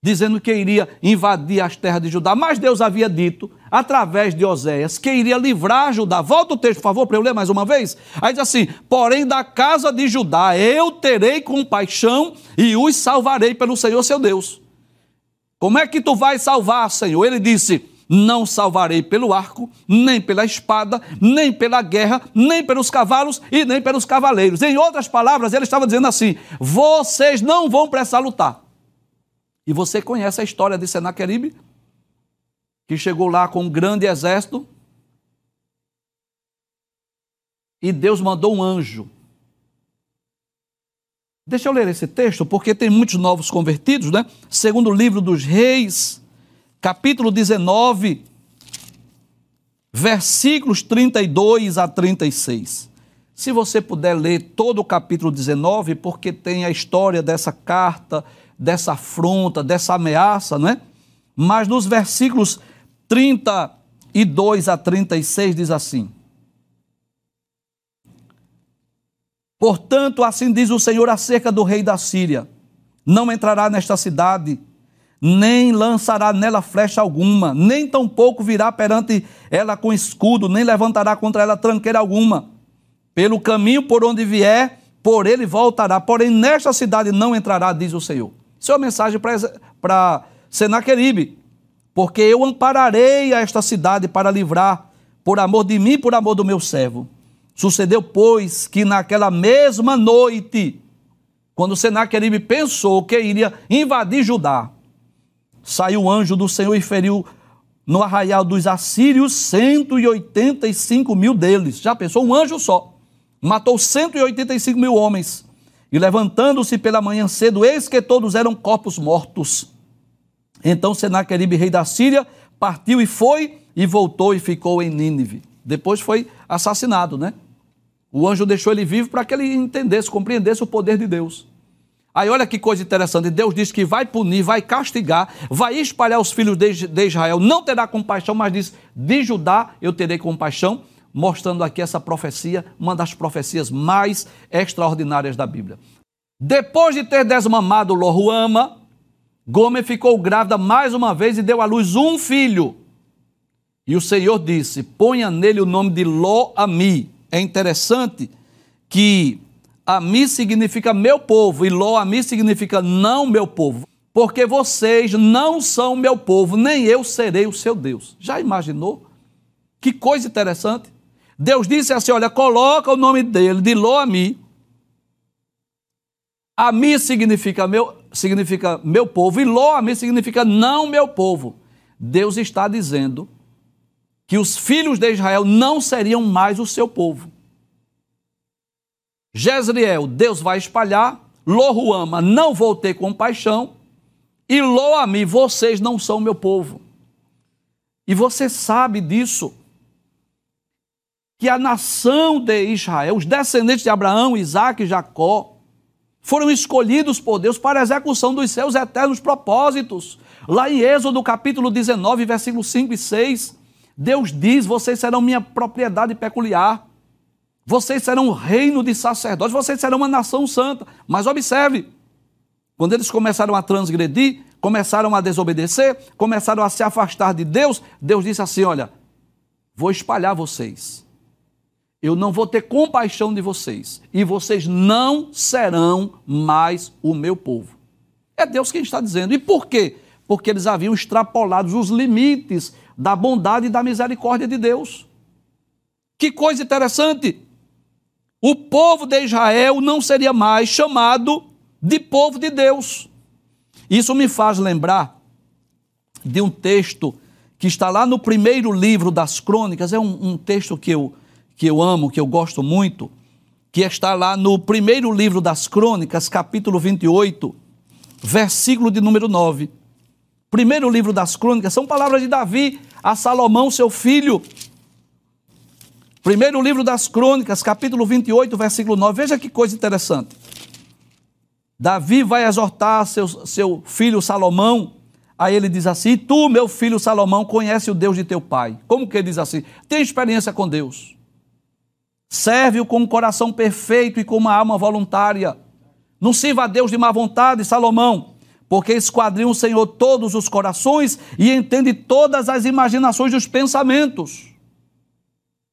dizendo 0.02 0.40
que 0.40 0.52
iria 0.52 0.88
invadir 1.02 1.60
as 1.60 1.76
terras 1.76 2.00
de 2.00 2.08
Judá, 2.08 2.34
mas 2.34 2.58
Deus 2.58 2.80
havia 2.80 3.08
dito, 3.08 3.50
através 3.70 4.34
de 4.34 4.44
Oséias, 4.44 4.96
que 4.96 5.12
iria 5.12 5.36
livrar 5.36 5.92
Judá. 5.92 6.22
Volta 6.22 6.54
o 6.54 6.56
texto, 6.56 6.76
por 6.76 6.84
favor, 6.84 7.06
para 7.06 7.18
eu 7.18 7.22
ler 7.22 7.34
mais 7.34 7.50
uma 7.50 7.66
vez. 7.66 7.96
Aí 8.20 8.32
diz 8.32 8.40
assim: 8.40 8.66
Porém, 8.88 9.26
da 9.26 9.44
casa 9.44 9.92
de 9.92 10.08
Judá 10.08 10.56
eu 10.56 10.92
terei 10.92 11.42
compaixão 11.42 12.34
e 12.56 12.74
os 12.76 12.96
salvarei 12.96 13.54
pelo 13.54 13.76
Senhor 13.76 14.02
seu 14.02 14.18
Deus. 14.18 14.60
Como 15.58 15.78
é 15.78 15.86
que 15.86 16.00
tu 16.00 16.16
vais 16.16 16.40
salvar, 16.40 16.90
Senhor? 16.90 17.22
Ele 17.24 17.38
disse: 17.38 17.84
não 18.08 18.44
salvarei 18.44 19.02
pelo 19.02 19.32
arco, 19.32 19.70
nem 19.86 20.20
pela 20.20 20.44
espada, 20.44 21.00
nem 21.20 21.52
pela 21.52 21.80
guerra, 21.80 22.22
nem 22.34 22.64
pelos 22.64 22.90
cavalos 22.90 23.40
e 23.52 23.64
nem 23.64 23.80
pelos 23.80 24.04
cavaleiros. 24.04 24.62
Em 24.62 24.76
outras 24.76 25.06
palavras, 25.06 25.52
ele 25.52 25.64
estava 25.64 25.86
dizendo 25.86 26.08
assim: 26.08 26.36
vocês 26.58 27.42
não 27.42 27.68
vão 27.68 27.86
precisar 27.86 28.18
lutar. 28.18 28.69
E 29.66 29.72
você 29.72 30.00
conhece 30.00 30.40
a 30.40 30.44
história 30.44 30.78
de 30.78 30.86
Senaqueribe, 30.86 31.54
que 32.88 32.96
chegou 32.96 33.28
lá 33.28 33.46
com 33.46 33.64
um 33.64 33.70
grande 33.70 34.06
exército 34.06 34.66
e 37.82 37.92
Deus 37.92 38.20
mandou 38.20 38.54
um 38.54 38.62
anjo. 38.62 39.08
Deixa 41.46 41.68
eu 41.68 41.72
ler 41.72 41.88
esse 41.88 42.06
texto, 42.06 42.44
porque 42.44 42.74
tem 42.74 42.90
muitos 42.90 43.16
novos 43.16 43.50
convertidos, 43.50 44.10
né? 44.10 44.26
Segundo 44.48 44.90
o 44.90 44.94
livro 44.94 45.20
dos 45.20 45.44
reis, 45.44 46.22
capítulo 46.80 47.30
19, 47.30 48.24
versículos 49.92 50.82
32 50.82 51.78
a 51.78 51.88
36. 51.88 52.90
Se 53.34 53.52
você 53.52 53.80
puder 53.80 54.14
ler 54.14 54.52
todo 54.54 54.80
o 54.80 54.84
capítulo 54.84 55.32
19, 55.32 55.94
porque 55.94 56.32
tem 56.32 56.64
a 56.64 56.70
história 56.70 57.22
dessa 57.22 57.50
carta, 57.50 58.22
dessa 58.60 58.92
afronta, 58.92 59.64
dessa 59.64 59.94
ameaça, 59.94 60.58
não 60.58 60.68
é? 60.68 60.78
Mas 61.34 61.66
nos 61.66 61.86
versículos 61.86 62.60
32 63.08 64.68
a 64.68 64.76
36 64.76 65.56
diz 65.56 65.70
assim: 65.70 66.10
Portanto, 69.58 70.22
assim 70.22 70.52
diz 70.52 70.68
o 70.68 70.78
Senhor 70.78 71.08
acerca 71.08 71.50
do 71.50 71.62
rei 71.62 71.82
da 71.82 71.96
Síria: 71.96 72.46
Não 73.06 73.32
entrará 73.32 73.70
nesta 73.70 73.96
cidade 73.96 74.60
nem 75.22 75.70
lançará 75.70 76.32
nela 76.32 76.62
flecha 76.62 76.98
alguma, 76.98 77.52
nem 77.52 77.86
tampouco 77.86 78.42
virá 78.42 78.72
perante 78.72 79.22
ela 79.50 79.76
com 79.76 79.92
escudo, 79.92 80.48
nem 80.48 80.64
levantará 80.64 81.14
contra 81.14 81.42
ela 81.42 81.58
tranqueira 81.58 81.98
alguma. 81.98 82.48
Pelo 83.14 83.38
caminho 83.38 83.82
por 83.82 84.02
onde 84.02 84.24
vier, 84.24 84.80
por 85.02 85.26
ele 85.26 85.44
voltará. 85.44 86.00
Porém, 86.00 86.30
nesta 86.30 86.72
cidade 86.72 87.12
não 87.12 87.36
entrará, 87.36 87.70
diz 87.70 87.92
o 87.92 88.00
Senhor. 88.00 88.39
Isso 88.60 88.70
é 88.70 88.74
uma 88.74 88.86
mensagem 88.86 89.18
para 89.80 90.26
Senaqueribe. 90.50 91.38
Porque 91.94 92.20
eu 92.20 92.44
ampararei 92.44 93.32
a 93.32 93.40
esta 93.40 93.62
cidade 93.62 94.06
para 94.06 94.30
livrar, 94.30 94.90
por 95.24 95.40
amor 95.40 95.64
de 95.64 95.78
mim, 95.78 95.98
por 95.98 96.14
amor 96.14 96.34
do 96.34 96.44
meu 96.44 96.60
servo. 96.60 97.08
Sucedeu, 97.54 98.02
pois, 98.02 98.68
que 98.68 98.84
naquela 98.84 99.30
mesma 99.30 99.96
noite, 99.96 100.80
quando 101.54 101.74
Senaqueribe 101.74 102.38
pensou 102.38 103.02
que 103.04 103.18
iria 103.18 103.52
invadir 103.68 104.22
Judá, 104.22 104.70
saiu 105.62 106.04
o 106.04 106.10
anjo 106.10 106.36
do 106.36 106.48
Senhor 106.48 106.74
e 106.74 106.80
feriu 106.80 107.24
no 107.86 108.02
arraial 108.02 108.44
dos 108.44 108.66
assírios 108.66 109.32
185 109.32 111.14
mil 111.16 111.34
deles. 111.34 111.80
Já 111.80 111.94
pensou? 111.94 112.24
Um 112.24 112.34
anjo 112.34 112.58
só. 112.58 112.94
Matou 113.40 113.78
185 113.78 114.78
mil 114.78 114.94
homens. 114.94 115.44
E 115.92 115.98
levantando-se 115.98 116.78
pela 116.78 117.02
manhã 117.02 117.26
cedo, 117.26 117.64
eis 117.64 117.88
que 117.88 118.00
todos 118.00 118.34
eram 118.34 118.54
corpos 118.54 118.98
mortos. 118.98 119.70
Então 120.64 120.94
Senaqueribe, 120.94 121.56
rei 121.56 121.70
da 121.70 121.84
Síria, 121.84 122.26
partiu 122.58 123.00
e 123.00 123.06
foi 123.06 123.58
e 123.74 123.86
voltou 123.86 124.34
e 124.34 124.38
ficou 124.38 124.82
em 124.82 124.90
Nínive. 124.90 125.42
Depois 125.64 126.00
foi 126.00 126.26
assassinado, 126.48 127.18
né? 127.18 127.32
O 128.12 128.28
anjo 128.28 128.44
deixou 128.44 128.72
ele 128.72 128.84
vivo 128.84 129.08
para 129.08 129.24
que 129.24 129.32
ele 129.32 129.52
entendesse, 129.54 130.10
compreendesse 130.10 130.62
o 130.62 130.66
poder 130.66 130.98
de 130.98 131.06
Deus. 131.06 131.46
Aí 132.12 132.28
olha 132.28 132.46
que 132.46 132.58
coisa 132.58 132.82
interessante, 132.82 133.30
Deus 133.30 133.54
diz 133.54 133.70
que 133.70 133.84
vai 133.84 134.04
punir, 134.04 134.42
vai 134.42 134.60
castigar, 134.60 135.32
vai 135.48 135.76
espalhar 135.76 136.20
os 136.20 136.32
filhos 136.32 136.56
de 136.56 137.06
Israel, 137.06 137.38
não 137.38 137.62
terá 137.62 137.86
compaixão, 137.86 138.34
mas 138.34 138.52
diz, 138.52 138.74
de 138.96 139.22
Judá 139.22 139.70
eu 139.80 139.92
terei 139.92 140.18
compaixão, 140.18 140.82
mostrando 141.12 141.64
aqui 141.64 141.82
essa 141.82 142.00
profecia, 142.00 142.64
uma 142.78 142.94
das 142.94 143.14
profecias 143.14 143.70
mais 143.70 144.26
extraordinárias 144.50 145.36
da 145.36 145.46
Bíblia. 145.46 145.78
Depois 146.38 146.94
de 146.94 147.04
ter 147.04 147.24
desmamado 147.24 147.94
Lohuama, 147.94 148.78
Gomer 149.46 149.84
ficou 149.84 150.18
grávida 150.18 150.56
mais 150.56 150.94
uma 150.94 151.14
vez 151.14 151.36
e 151.36 151.42
deu 151.42 151.60
à 151.60 151.64
luz 151.64 151.96
um 151.96 152.18
filho. 152.18 152.76
E 153.86 153.96
o 153.96 154.00
Senhor 154.00 154.38
disse: 154.38 154.82
ponha 154.82 155.30
nele 155.30 155.60
o 155.60 155.66
nome 155.66 155.90
de 155.90 156.04
Lo-Ami. 156.04 157.10
É 157.30 157.40
interessante 157.40 158.30
que 158.88 159.40
Ami 159.84 160.28
significa 160.28 160.94
meu 160.94 161.18
povo 161.18 161.66
e 161.66 161.70
Lo-Ami 161.70 162.22
significa 162.22 162.80
não 162.80 163.26
meu 163.26 163.46
povo. 163.46 163.86
Porque 164.12 164.46
vocês 164.46 165.12
não 165.12 165.60
são 165.60 165.94
meu 165.94 166.16
povo, 166.16 166.56
nem 166.56 166.84
eu 166.84 167.04
serei 167.04 167.46
o 167.46 167.52
seu 167.52 167.74
Deus. 167.74 168.16
Já 168.18 168.40
imaginou? 168.40 169.06
Que 169.80 169.92
coisa 169.92 170.26
interessante. 170.28 170.92
Deus 171.42 171.66
disse 171.66 171.90
assim: 171.94 172.12
olha, 172.12 172.28
coloca 172.28 172.92
o 172.92 172.96
nome 172.98 173.22
dele 173.22 173.62
de 173.62 173.74
Lo-Ami. 173.74 174.38
Ami 176.54 176.98
significa 176.98 177.66
meu, 177.66 177.96
significa 178.12 178.78
meu 178.84 179.06
povo 179.06 179.40
e 179.40 179.44
Lo-Ami 179.46 179.96
significa 179.96 180.44
não 180.44 180.86
meu 180.86 181.08
povo. 181.08 181.58
Deus 181.98 182.36
está 182.36 182.68
dizendo 182.68 183.26
que 184.26 184.36
os 184.36 184.58
filhos 184.58 184.98
de 184.98 185.12
Israel 185.12 185.42
não 185.42 185.80
seriam 185.80 186.22
mais 186.22 186.60
o 186.60 186.66
seu 186.66 186.86
povo. 186.86 187.32
Jezreel, 189.34 190.06
Deus 190.06 190.42
vai 190.42 190.58
espalhar, 190.58 191.26
Lohuama, 191.46 192.20
não 192.20 192.52
vou 192.52 192.76
ter 192.76 192.94
compaixão, 192.94 193.76
e 194.46 194.60
Loami, 194.60 195.24
vocês 195.24 195.80
não 195.80 195.98
são 195.98 196.20
meu 196.20 196.34
povo. 196.34 196.82
E 198.06 198.14
você 198.14 198.48
sabe 198.48 199.00
disso, 199.00 199.54
que 201.40 201.48
a 201.48 201.58
nação 201.58 202.38
de 202.38 202.64
Israel, 202.66 203.16
os 203.16 203.24
descendentes 203.24 203.82
de 203.82 203.88
Abraão, 203.88 204.36
Isaac 204.36 204.82
e 204.82 204.86
Jacó, 204.86 205.56
foram 206.20 206.50
escolhidos 206.50 207.18
por 207.18 207.38
Deus 207.38 207.56
para 207.56 207.80
a 207.80 207.82
execução 207.82 208.34
dos 208.34 208.50
seus 208.50 208.74
eternos 208.74 209.18
propósitos. 209.20 210.18
Lá 210.46 210.68
em 210.68 210.80
Êxodo 210.80 211.22
capítulo 211.22 211.70
19, 211.70 212.26
versículos 212.26 212.66
5 212.66 212.92
e 212.92 212.98
6, 212.98 213.56
Deus 213.96 214.30
diz: 214.30 214.66
vocês 214.66 215.00
serão 215.00 215.22
minha 215.22 215.40
propriedade 215.40 216.14
peculiar. 216.14 216.86
Vocês 217.64 218.02
serão 218.02 218.28
um 218.28 218.32
reino 218.32 218.84
de 218.84 218.94
sacerdotes, 218.94 219.54
vocês 219.54 219.80
serão 219.80 219.96
uma 219.96 220.08
nação 220.08 220.46
santa. 220.46 220.86
Mas 221.08 221.26
observe, 221.26 221.88
quando 222.76 222.92
eles 222.92 223.10
começaram 223.10 223.54
a 223.54 223.62
transgredir, 223.62 224.42
começaram 224.60 225.14
a 225.14 225.22
desobedecer, 225.22 225.96
começaram 226.18 226.62
a 226.62 226.68
se 226.68 226.82
afastar 226.82 227.32
de 227.32 227.46
Deus, 227.46 227.82
Deus 227.98 228.24
disse 228.24 228.42
assim: 228.42 228.64
Olha, 228.64 228.90
vou 229.74 229.90
espalhar 229.90 230.34
vocês. 230.34 231.08
Eu 232.02 232.16
não 232.16 232.32
vou 232.32 232.46
ter 232.46 232.62
compaixão 232.62 233.32
de 233.32 233.40
vocês. 233.40 234.00
E 234.12 234.24
vocês 234.24 234.66
não 234.66 235.32
serão 235.32 236.14
mais 236.26 236.92
o 237.02 237.14
meu 237.14 237.36
povo. 237.36 237.76
É 238.36 238.46
Deus 238.46 238.72
quem 238.72 238.82
está 238.82 239.00
dizendo. 239.00 239.34
E 239.34 239.38
por 239.38 239.66
quê? 239.66 239.96
Porque 240.26 240.50
eles 240.50 240.66
haviam 240.66 240.94
extrapolado 240.94 241.78
os 241.78 241.90
limites 241.90 242.72
da 242.96 243.14
bondade 243.14 243.66
e 243.66 243.70
da 243.70 243.82
misericórdia 243.82 244.48
de 244.48 244.56
Deus. 244.56 245.06
Que 246.18 246.30
coisa 246.30 246.62
interessante! 246.62 247.40
O 248.42 248.54
povo 248.54 249.04
de 249.06 249.22
Israel 249.22 249.80
não 249.80 250.00
seria 250.00 250.32
mais 250.32 250.68
chamado 250.68 251.44
de 251.82 251.98
povo 251.98 252.38
de 252.38 252.50
Deus. 252.50 253.08
Isso 253.88 254.14
me 254.14 254.28
faz 254.28 254.58
lembrar 254.58 255.20
de 256.24 256.40
um 256.40 256.48
texto 256.48 257.14
que 257.58 257.66
está 257.66 257.90
lá 257.90 258.06
no 258.06 258.18
primeiro 258.18 258.72
livro 258.72 259.10
das 259.10 259.40
crônicas, 259.40 259.92
é 259.92 259.98
um, 259.98 260.30
um 260.32 260.38
texto 260.38 260.78
que 260.78 260.90
eu, 260.90 261.14
que 261.60 261.66
eu 261.66 261.82
amo, 261.82 262.10
que 262.10 262.18
eu 262.18 262.24
gosto 262.24 262.62
muito, 262.62 263.10
que 263.70 263.82
está 263.82 264.14
lá 264.14 264.34
no 264.34 264.58
primeiro 264.58 265.12
livro 265.12 265.42
das 265.42 265.68
crônicas, 265.68 266.26
capítulo 266.26 266.80
28, 266.80 267.54
versículo 268.22 268.90
de 268.90 268.98
número 268.98 269.28
9. 269.28 269.68
Primeiro 270.50 270.88
livro 270.88 271.12
das 271.12 271.36
crônicas, 271.36 271.74
são 271.74 271.86
palavras 271.86 272.22
de 272.22 272.28
Davi 272.28 272.80
a 273.02 273.14
Salomão, 273.14 273.70
seu 273.70 273.90
filho. 273.90 274.40
Primeiro 276.22 276.62
livro 276.62 276.82
das 276.82 277.06
crônicas, 277.06 277.62
capítulo 277.62 278.06
28, 278.06 278.56
versículo 278.56 278.96
9. 278.96 279.14
Veja 279.14 279.38
que 279.38 279.50
coisa 279.50 279.76
interessante. 279.76 280.34
Davi 281.78 282.22
vai 282.22 282.46
exortar 282.46 283.04
seu, 283.04 283.28
seu 283.28 283.82
filho 283.84 284.22
Salomão. 284.22 284.94
Aí 285.38 285.54
ele 285.54 285.68
diz 285.68 285.86
assim: 285.86 286.16
Tu, 286.16 286.48
meu 286.48 286.66
filho 286.66 286.98
Salomão, 286.98 287.44
conhece 287.44 287.90
o 287.90 287.94
Deus 287.94 288.16
de 288.16 288.24
teu 288.24 288.40
pai. 288.40 288.78
Como 288.88 289.06
que 289.06 289.18
ele 289.18 289.28
diz 289.28 289.36
assim? 289.36 289.62
Tem 289.86 290.00
experiência 290.00 290.54
com 290.54 290.66
Deus. 290.66 291.19
Serve-o 292.30 292.86
com 292.86 293.00
um 293.00 293.06
coração 293.06 293.52
perfeito 293.52 294.18
e 294.18 294.24
com 294.24 294.38
uma 294.38 294.54
alma 294.54 294.78
voluntária. 294.78 295.58
Não 296.18 296.32
sirva 296.32 296.64
a 296.64 296.66
Deus 296.66 296.90
de 296.90 296.96
má 296.96 297.12
vontade, 297.12 297.64
Salomão 297.64 298.30
porque 298.70 298.92
esquadrinha 298.92 299.48
o 299.48 299.54
Senhor 299.54 299.84
todos 299.84 300.36
os 300.36 300.48
corações 300.48 301.18
e 301.36 301.50
entende 301.50 301.92
todas 301.92 302.48
as 302.48 302.64
imaginações 302.64 303.32
dos 303.32 303.48
pensamentos. 303.48 304.46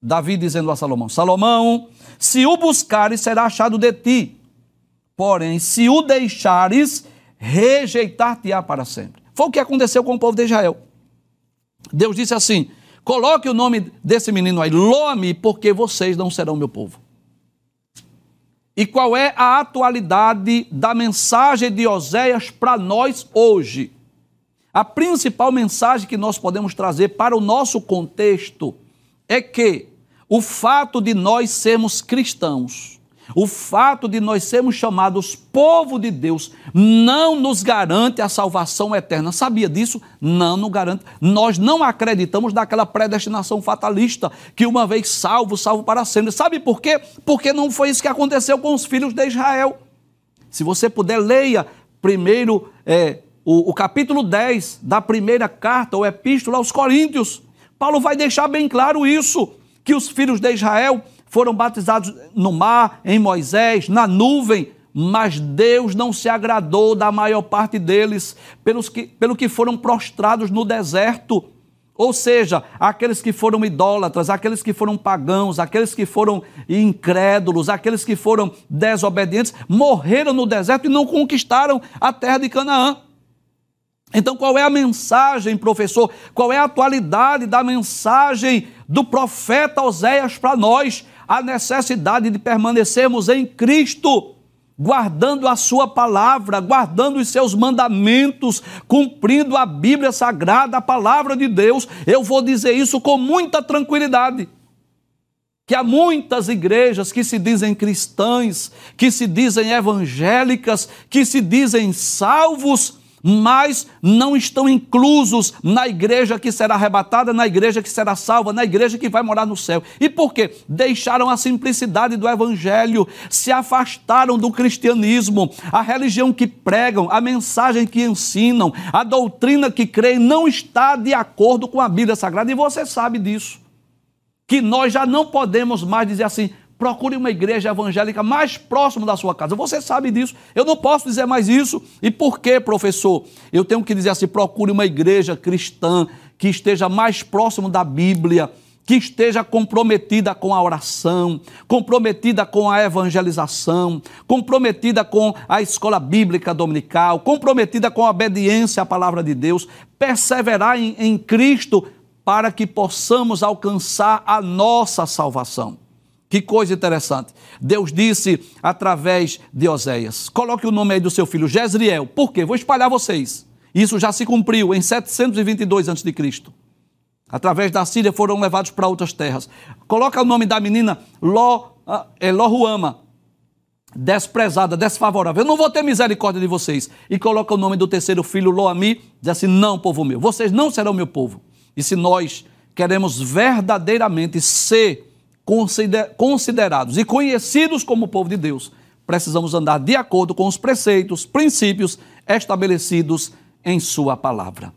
Davi 0.01 0.35
dizendo 0.35 0.71
a 0.71 0.75
Salomão: 0.75 1.07
Salomão, 1.07 1.89
se 2.17 2.43
o 2.47 2.57
buscares, 2.57 3.21
será 3.21 3.43
achado 3.43 3.77
de 3.77 3.93
ti. 3.93 4.41
Porém, 5.15 5.59
se 5.59 5.87
o 5.87 6.01
deixares, 6.01 7.05
rejeitar-te-á 7.37 8.63
para 8.63 8.83
sempre. 8.83 9.21
Foi 9.35 9.45
o 9.45 9.51
que 9.51 9.59
aconteceu 9.59 10.03
com 10.03 10.15
o 10.15 10.19
povo 10.19 10.35
de 10.35 10.45
Israel. 10.45 10.77
Deus 11.93 12.15
disse 12.15 12.33
assim: 12.33 12.71
coloque 13.07 13.47
o 13.47 13.53
nome 13.53 13.89
desse 14.03 14.33
menino 14.33 14.61
aí, 14.61 14.69
Lome, 14.69 15.33
porque 15.33 15.71
vocês 15.71 16.17
não 16.17 16.29
serão 16.29 16.57
meu 16.57 16.67
povo. 16.67 16.99
E 18.75 18.85
qual 18.85 19.15
é 19.15 19.33
a 19.37 19.61
atualidade 19.61 20.67
da 20.69 20.93
mensagem 20.93 21.71
de 21.71 21.87
Oséias 21.87 22.51
para 22.51 22.77
nós 22.77 23.25
hoje? 23.33 23.93
A 24.73 24.83
principal 24.83 25.53
mensagem 25.53 26.05
que 26.05 26.17
nós 26.17 26.37
podemos 26.37 26.73
trazer 26.73 27.15
para 27.15 27.35
o 27.35 27.39
nosso 27.39 27.79
contexto 27.79 28.75
é 29.25 29.41
que 29.41 29.87
o 30.27 30.41
fato 30.41 30.99
de 30.99 31.13
nós 31.13 31.49
sermos 31.49 32.01
cristãos, 32.01 32.96
o 33.35 33.45
fato 33.45 34.07
de 34.07 34.19
nós 34.19 34.43
sermos 34.43 34.75
chamados 34.75 35.35
povo 35.35 35.99
de 35.99 36.11
Deus 36.11 36.51
não 36.73 37.35
nos 37.39 37.63
garante 37.63 38.21
a 38.21 38.29
salvação 38.29 38.95
eterna. 38.95 39.31
Sabia 39.31 39.67
disso? 39.67 40.01
Não 40.19 40.55
nos 40.55 40.71
garante. 40.71 41.03
Nós 41.19 41.57
não 41.57 41.83
acreditamos 41.83 42.53
naquela 42.53 42.85
predestinação 42.85 43.61
fatalista 43.61 44.31
que 44.55 44.65
uma 44.65 44.87
vez 44.87 45.09
salvo, 45.09 45.57
salvo 45.57 45.83
para 45.83 46.05
sempre. 46.05 46.31
Sabe 46.31 46.59
por 46.59 46.81
quê? 46.81 47.01
Porque 47.25 47.51
não 47.51 47.69
foi 47.69 47.89
isso 47.89 48.01
que 48.01 48.07
aconteceu 48.07 48.57
com 48.59 48.73
os 48.73 48.85
filhos 48.85 49.13
de 49.13 49.25
Israel. 49.25 49.77
Se 50.49 50.63
você 50.63 50.89
puder, 50.89 51.19
leia 51.19 51.67
primeiro 52.01 52.71
é, 52.85 53.19
o, 53.43 53.69
o 53.69 53.73
capítulo 53.73 54.23
10 54.23 54.79
da 54.81 55.01
primeira 55.01 55.47
carta 55.47 55.97
ou 55.97 56.05
epístola 56.05 56.57
aos 56.57 56.71
Coríntios. 56.71 57.41
Paulo 57.77 57.99
vai 57.99 58.15
deixar 58.15 58.47
bem 58.47 58.67
claro 58.67 59.05
isso, 59.05 59.53
que 59.83 59.93
os 59.93 60.09
filhos 60.09 60.39
de 60.39 60.51
Israel 60.51 61.01
foram 61.27 61.53
batizados 61.53 62.13
no 62.33 62.51
mar, 62.51 63.01
em 63.03 63.19
Moisés, 63.19 63.89
na 63.89 64.07
nuvem, 64.07 64.71
mas 64.93 65.39
Deus 65.39 65.93
não 65.93 66.11
se 66.11 66.27
agradou 66.27 66.95
da 66.95 67.11
maior 67.11 67.43
parte 67.43 67.77
deles, 67.77 68.35
pelos 68.63 68.89
que, 68.89 69.03
pelo 69.03 69.35
que 69.35 69.47
foram 69.47 69.77
prostrados 69.77 70.49
no 70.49 70.65
deserto. 70.65 71.43
Ou 71.93 72.13
seja, 72.13 72.63
aqueles 72.79 73.21
que 73.21 73.33
foram 73.33 73.65
idólatras, 73.65 74.29
aqueles 74.29 74.61
que 74.61 74.71
foram 74.71 74.95
pagãos, 74.95 75.59
aqueles 75.59 75.95
que 75.95 76.05
foram 76.05 76.43
incrédulos, 76.69 77.69
aqueles 77.69 78.05
que 78.05 78.15
foram 78.15 78.51
desobedientes, 78.69 79.53
morreram 79.67 80.31
no 80.31 80.45
deserto 80.45 80.85
e 80.85 80.89
não 80.89 81.05
conquistaram 81.05 81.81
a 81.99 82.13
terra 82.13 82.37
de 82.37 82.49
Canaã. 82.49 82.97
Então, 84.13 84.37
qual 84.37 84.57
é 84.57 84.63
a 84.63 84.69
mensagem, 84.69 85.57
professor? 85.57 86.09
Qual 86.33 86.53
é 86.53 86.57
a 86.57 86.63
atualidade 86.63 87.45
da 87.45 87.63
mensagem 87.63 88.67
do 88.87 89.03
profeta 89.03 89.81
Oséias 89.81 90.37
para 90.37 90.55
nós? 90.55 91.05
A 91.27 91.41
necessidade 91.41 92.29
de 92.29 92.39
permanecermos 92.39 93.27
em 93.27 93.45
Cristo, 93.45 94.35
guardando 94.79 95.47
a 95.47 95.55
Sua 95.55 95.87
palavra, 95.87 96.59
guardando 96.59 97.17
os 97.17 97.27
seus 97.27 97.53
mandamentos, 97.53 98.61
cumprindo 98.87 99.57
a 99.57 99.65
Bíblia 99.65 100.11
Sagrada, 100.11 100.77
a 100.77 100.81
palavra 100.81 101.35
de 101.35 101.47
Deus. 101.47 101.87
Eu 102.05 102.23
vou 102.23 102.41
dizer 102.41 102.73
isso 102.73 103.01
com 103.01 103.17
muita 103.17 103.61
tranquilidade. 103.61 104.47
Que 105.65 105.75
há 105.75 105.83
muitas 105.83 106.47
igrejas 106.47 107.11
que 107.11 107.25
se 107.25 107.37
dizem 107.37 107.75
cristãs, 107.75 108.71
que 108.95 109.11
se 109.11 109.27
dizem 109.27 109.73
evangélicas, 109.73 110.87
que 111.09 111.25
se 111.25 111.41
dizem 111.41 111.91
salvos, 111.91 112.99
mas 113.27 113.87
não 114.01 114.37
estão 114.37 114.69
inclusos 114.69 115.53
na 115.61 115.85
igreja 115.85 116.39
que 116.39 116.49
será 116.49 116.75
arrebatada, 116.75 117.33
na 117.33 117.45
igreja 117.45 117.81
que 117.81 117.89
será 117.89 118.15
salva, 118.15 118.53
na 118.53 118.63
igreja 118.63 118.97
que 118.97 119.09
vai 119.09 119.21
morar 119.21 119.45
no 119.45 119.57
céu. 119.57 119.83
E 119.99 120.07
por 120.07 120.33
quê? 120.33 120.55
Deixaram 120.69 121.29
a 121.29 121.35
simplicidade 121.35 122.15
do 122.15 122.29
evangelho, 122.29 123.05
se 123.29 123.51
afastaram 123.51 124.37
do 124.37 124.49
cristianismo, 124.49 125.51
a 125.73 125.81
religião 125.81 126.31
que 126.31 126.47
pregam, 126.47 127.09
a 127.11 127.19
mensagem 127.19 127.85
que 127.85 128.01
ensinam, 128.01 128.73
a 128.93 129.03
doutrina 129.03 129.69
que 129.69 129.85
creem 129.85 130.19
não 130.19 130.47
está 130.47 130.95
de 130.95 131.13
acordo 131.13 131.67
com 131.67 131.81
a 131.81 131.89
Bíblia 131.89 132.15
Sagrada 132.15 132.49
e 132.49 132.55
você 132.55 132.85
sabe 132.85 133.19
disso. 133.19 133.59
Que 134.47 134.61
nós 134.61 134.93
já 134.93 135.05
não 135.05 135.25
podemos 135.25 135.83
mais 135.83 136.07
dizer 136.07 136.23
assim, 136.23 136.49
Procure 136.77 137.15
uma 137.15 137.31
igreja 137.31 137.69
evangélica 137.69 138.21
mais 138.21 138.55
próxima 138.57 139.05
da 139.05 139.17
sua 139.17 139.33
casa. 139.33 139.55
Você 139.55 139.81
sabe 139.81 140.11
disso. 140.11 140.35
Eu 140.53 140.63
não 140.63 140.77
posso 140.77 141.07
dizer 141.07 141.25
mais 141.25 141.49
isso. 141.49 141.81
E 142.01 142.11
por 142.11 142.39
que, 142.39 142.59
professor? 142.59 143.25
Eu 143.51 143.65
tenho 143.65 143.83
que 143.83 143.95
dizer 143.95 144.09
assim: 144.09 144.27
procure 144.27 144.71
uma 144.71 144.85
igreja 144.85 145.35
cristã 145.35 146.07
que 146.37 146.47
esteja 146.47 146.87
mais 146.87 147.23
próximo 147.23 147.67
da 147.67 147.83
Bíblia, 147.83 148.51
que 148.85 148.93
esteja 148.93 149.43
comprometida 149.43 150.35
com 150.35 150.53
a 150.53 150.61
oração, 150.61 151.41
comprometida 151.67 152.45
com 152.45 152.69
a 152.69 152.83
evangelização, 152.83 153.99
comprometida 154.27 155.03
com 155.03 155.33
a 155.49 155.61
escola 155.61 155.99
bíblica 155.99 156.53
dominical, 156.53 157.21
comprometida 157.21 157.89
com 157.89 158.05
a 158.05 158.11
obediência 158.11 158.83
à 158.83 158.85
palavra 158.85 159.23
de 159.23 159.33
Deus, 159.33 159.67
perseverar 159.97 160.79
em, 160.79 160.95
em 160.99 161.17
Cristo 161.17 161.87
para 162.23 162.51
que 162.51 162.67
possamos 162.67 163.41
alcançar 163.41 164.21
a 164.27 164.41
nossa 164.43 165.07
salvação. 165.07 165.86
Que 166.29 166.41
coisa 166.41 166.73
interessante. 166.73 167.33
Deus 167.61 167.91
disse 167.91 168.39
através 168.61 169.39
de 169.53 169.67
Oséias: 169.67 170.29
coloque 170.29 170.67
o 170.67 170.71
nome 170.71 170.95
aí 170.95 170.99
do 170.99 171.09
seu 171.09 171.25
filho, 171.25 171.47
Jezriel. 171.47 172.05
Por 172.05 172.31
quê? 172.31 172.43
Vou 172.43 172.55
espalhar 172.55 172.89
vocês. 172.89 173.47
Isso 173.73 173.99
já 173.99 174.11
se 174.11 174.25
cumpriu 174.25 174.73
em 174.73 174.81
722 174.81 175.89
a.C. 175.89 176.13
Através 177.29 177.71
da 177.71 177.85
Síria 177.85 178.11
foram 178.11 178.39
levados 178.39 178.71
para 178.71 178.87
outras 178.87 179.13
terras. 179.13 179.49
Coloca 179.87 180.21
o 180.21 180.25
nome 180.25 180.45
da 180.45 180.59
menina 180.59 180.99
Ló, 181.21 181.71
é, 182.19 182.31
Lohuama, 182.31 182.99
desprezada, 183.95 184.77
desfavorável. 184.77 185.43
Eu 185.43 185.47
não 185.47 185.57
vou 185.57 185.69
ter 185.69 185.83
misericórdia 185.83 186.39
de 186.39 186.47
vocês. 186.47 186.89
E 187.09 187.19
coloca 187.19 187.53
o 187.53 187.57
nome 187.57 187.75
do 187.77 187.87
terceiro 187.87 188.23
filho, 188.23 188.51
Loami, 188.51 189.01
diz 189.21 189.29
assim: 189.29 189.47
Não, 189.47 189.77
povo 189.77 190.03
meu, 190.03 190.19
vocês 190.19 190.51
não 190.51 190.71
serão 190.71 190.93
meu 190.93 191.07
povo. 191.07 191.41
E 191.75 191.83
se 191.83 191.95
nós 191.95 192.45
queremos 192.73 193.19
verdadeiramente 193.19 194.39
ser 194.41 195.06
considerados 196.17 196.97
e 196.97 197.05
conhecidos 197.05 197.83
como 197.83 198.07
povo 198.07 198.29
de 198.29 198.35
Deus, 198.35 198.71
precisamos 199.05 199.53
andar 199.53 199.79
de 199.79 199.95
acordo 199.95 200.35
com 200.35 200.45
os 200.45 200.57
preceitos, 200.57 201.25
princípios 201.25 201.97
estabelecidos 202.27 203.31
em 203.63 203.79
Sua 203.79 204.17
palavra. 204.17 204.73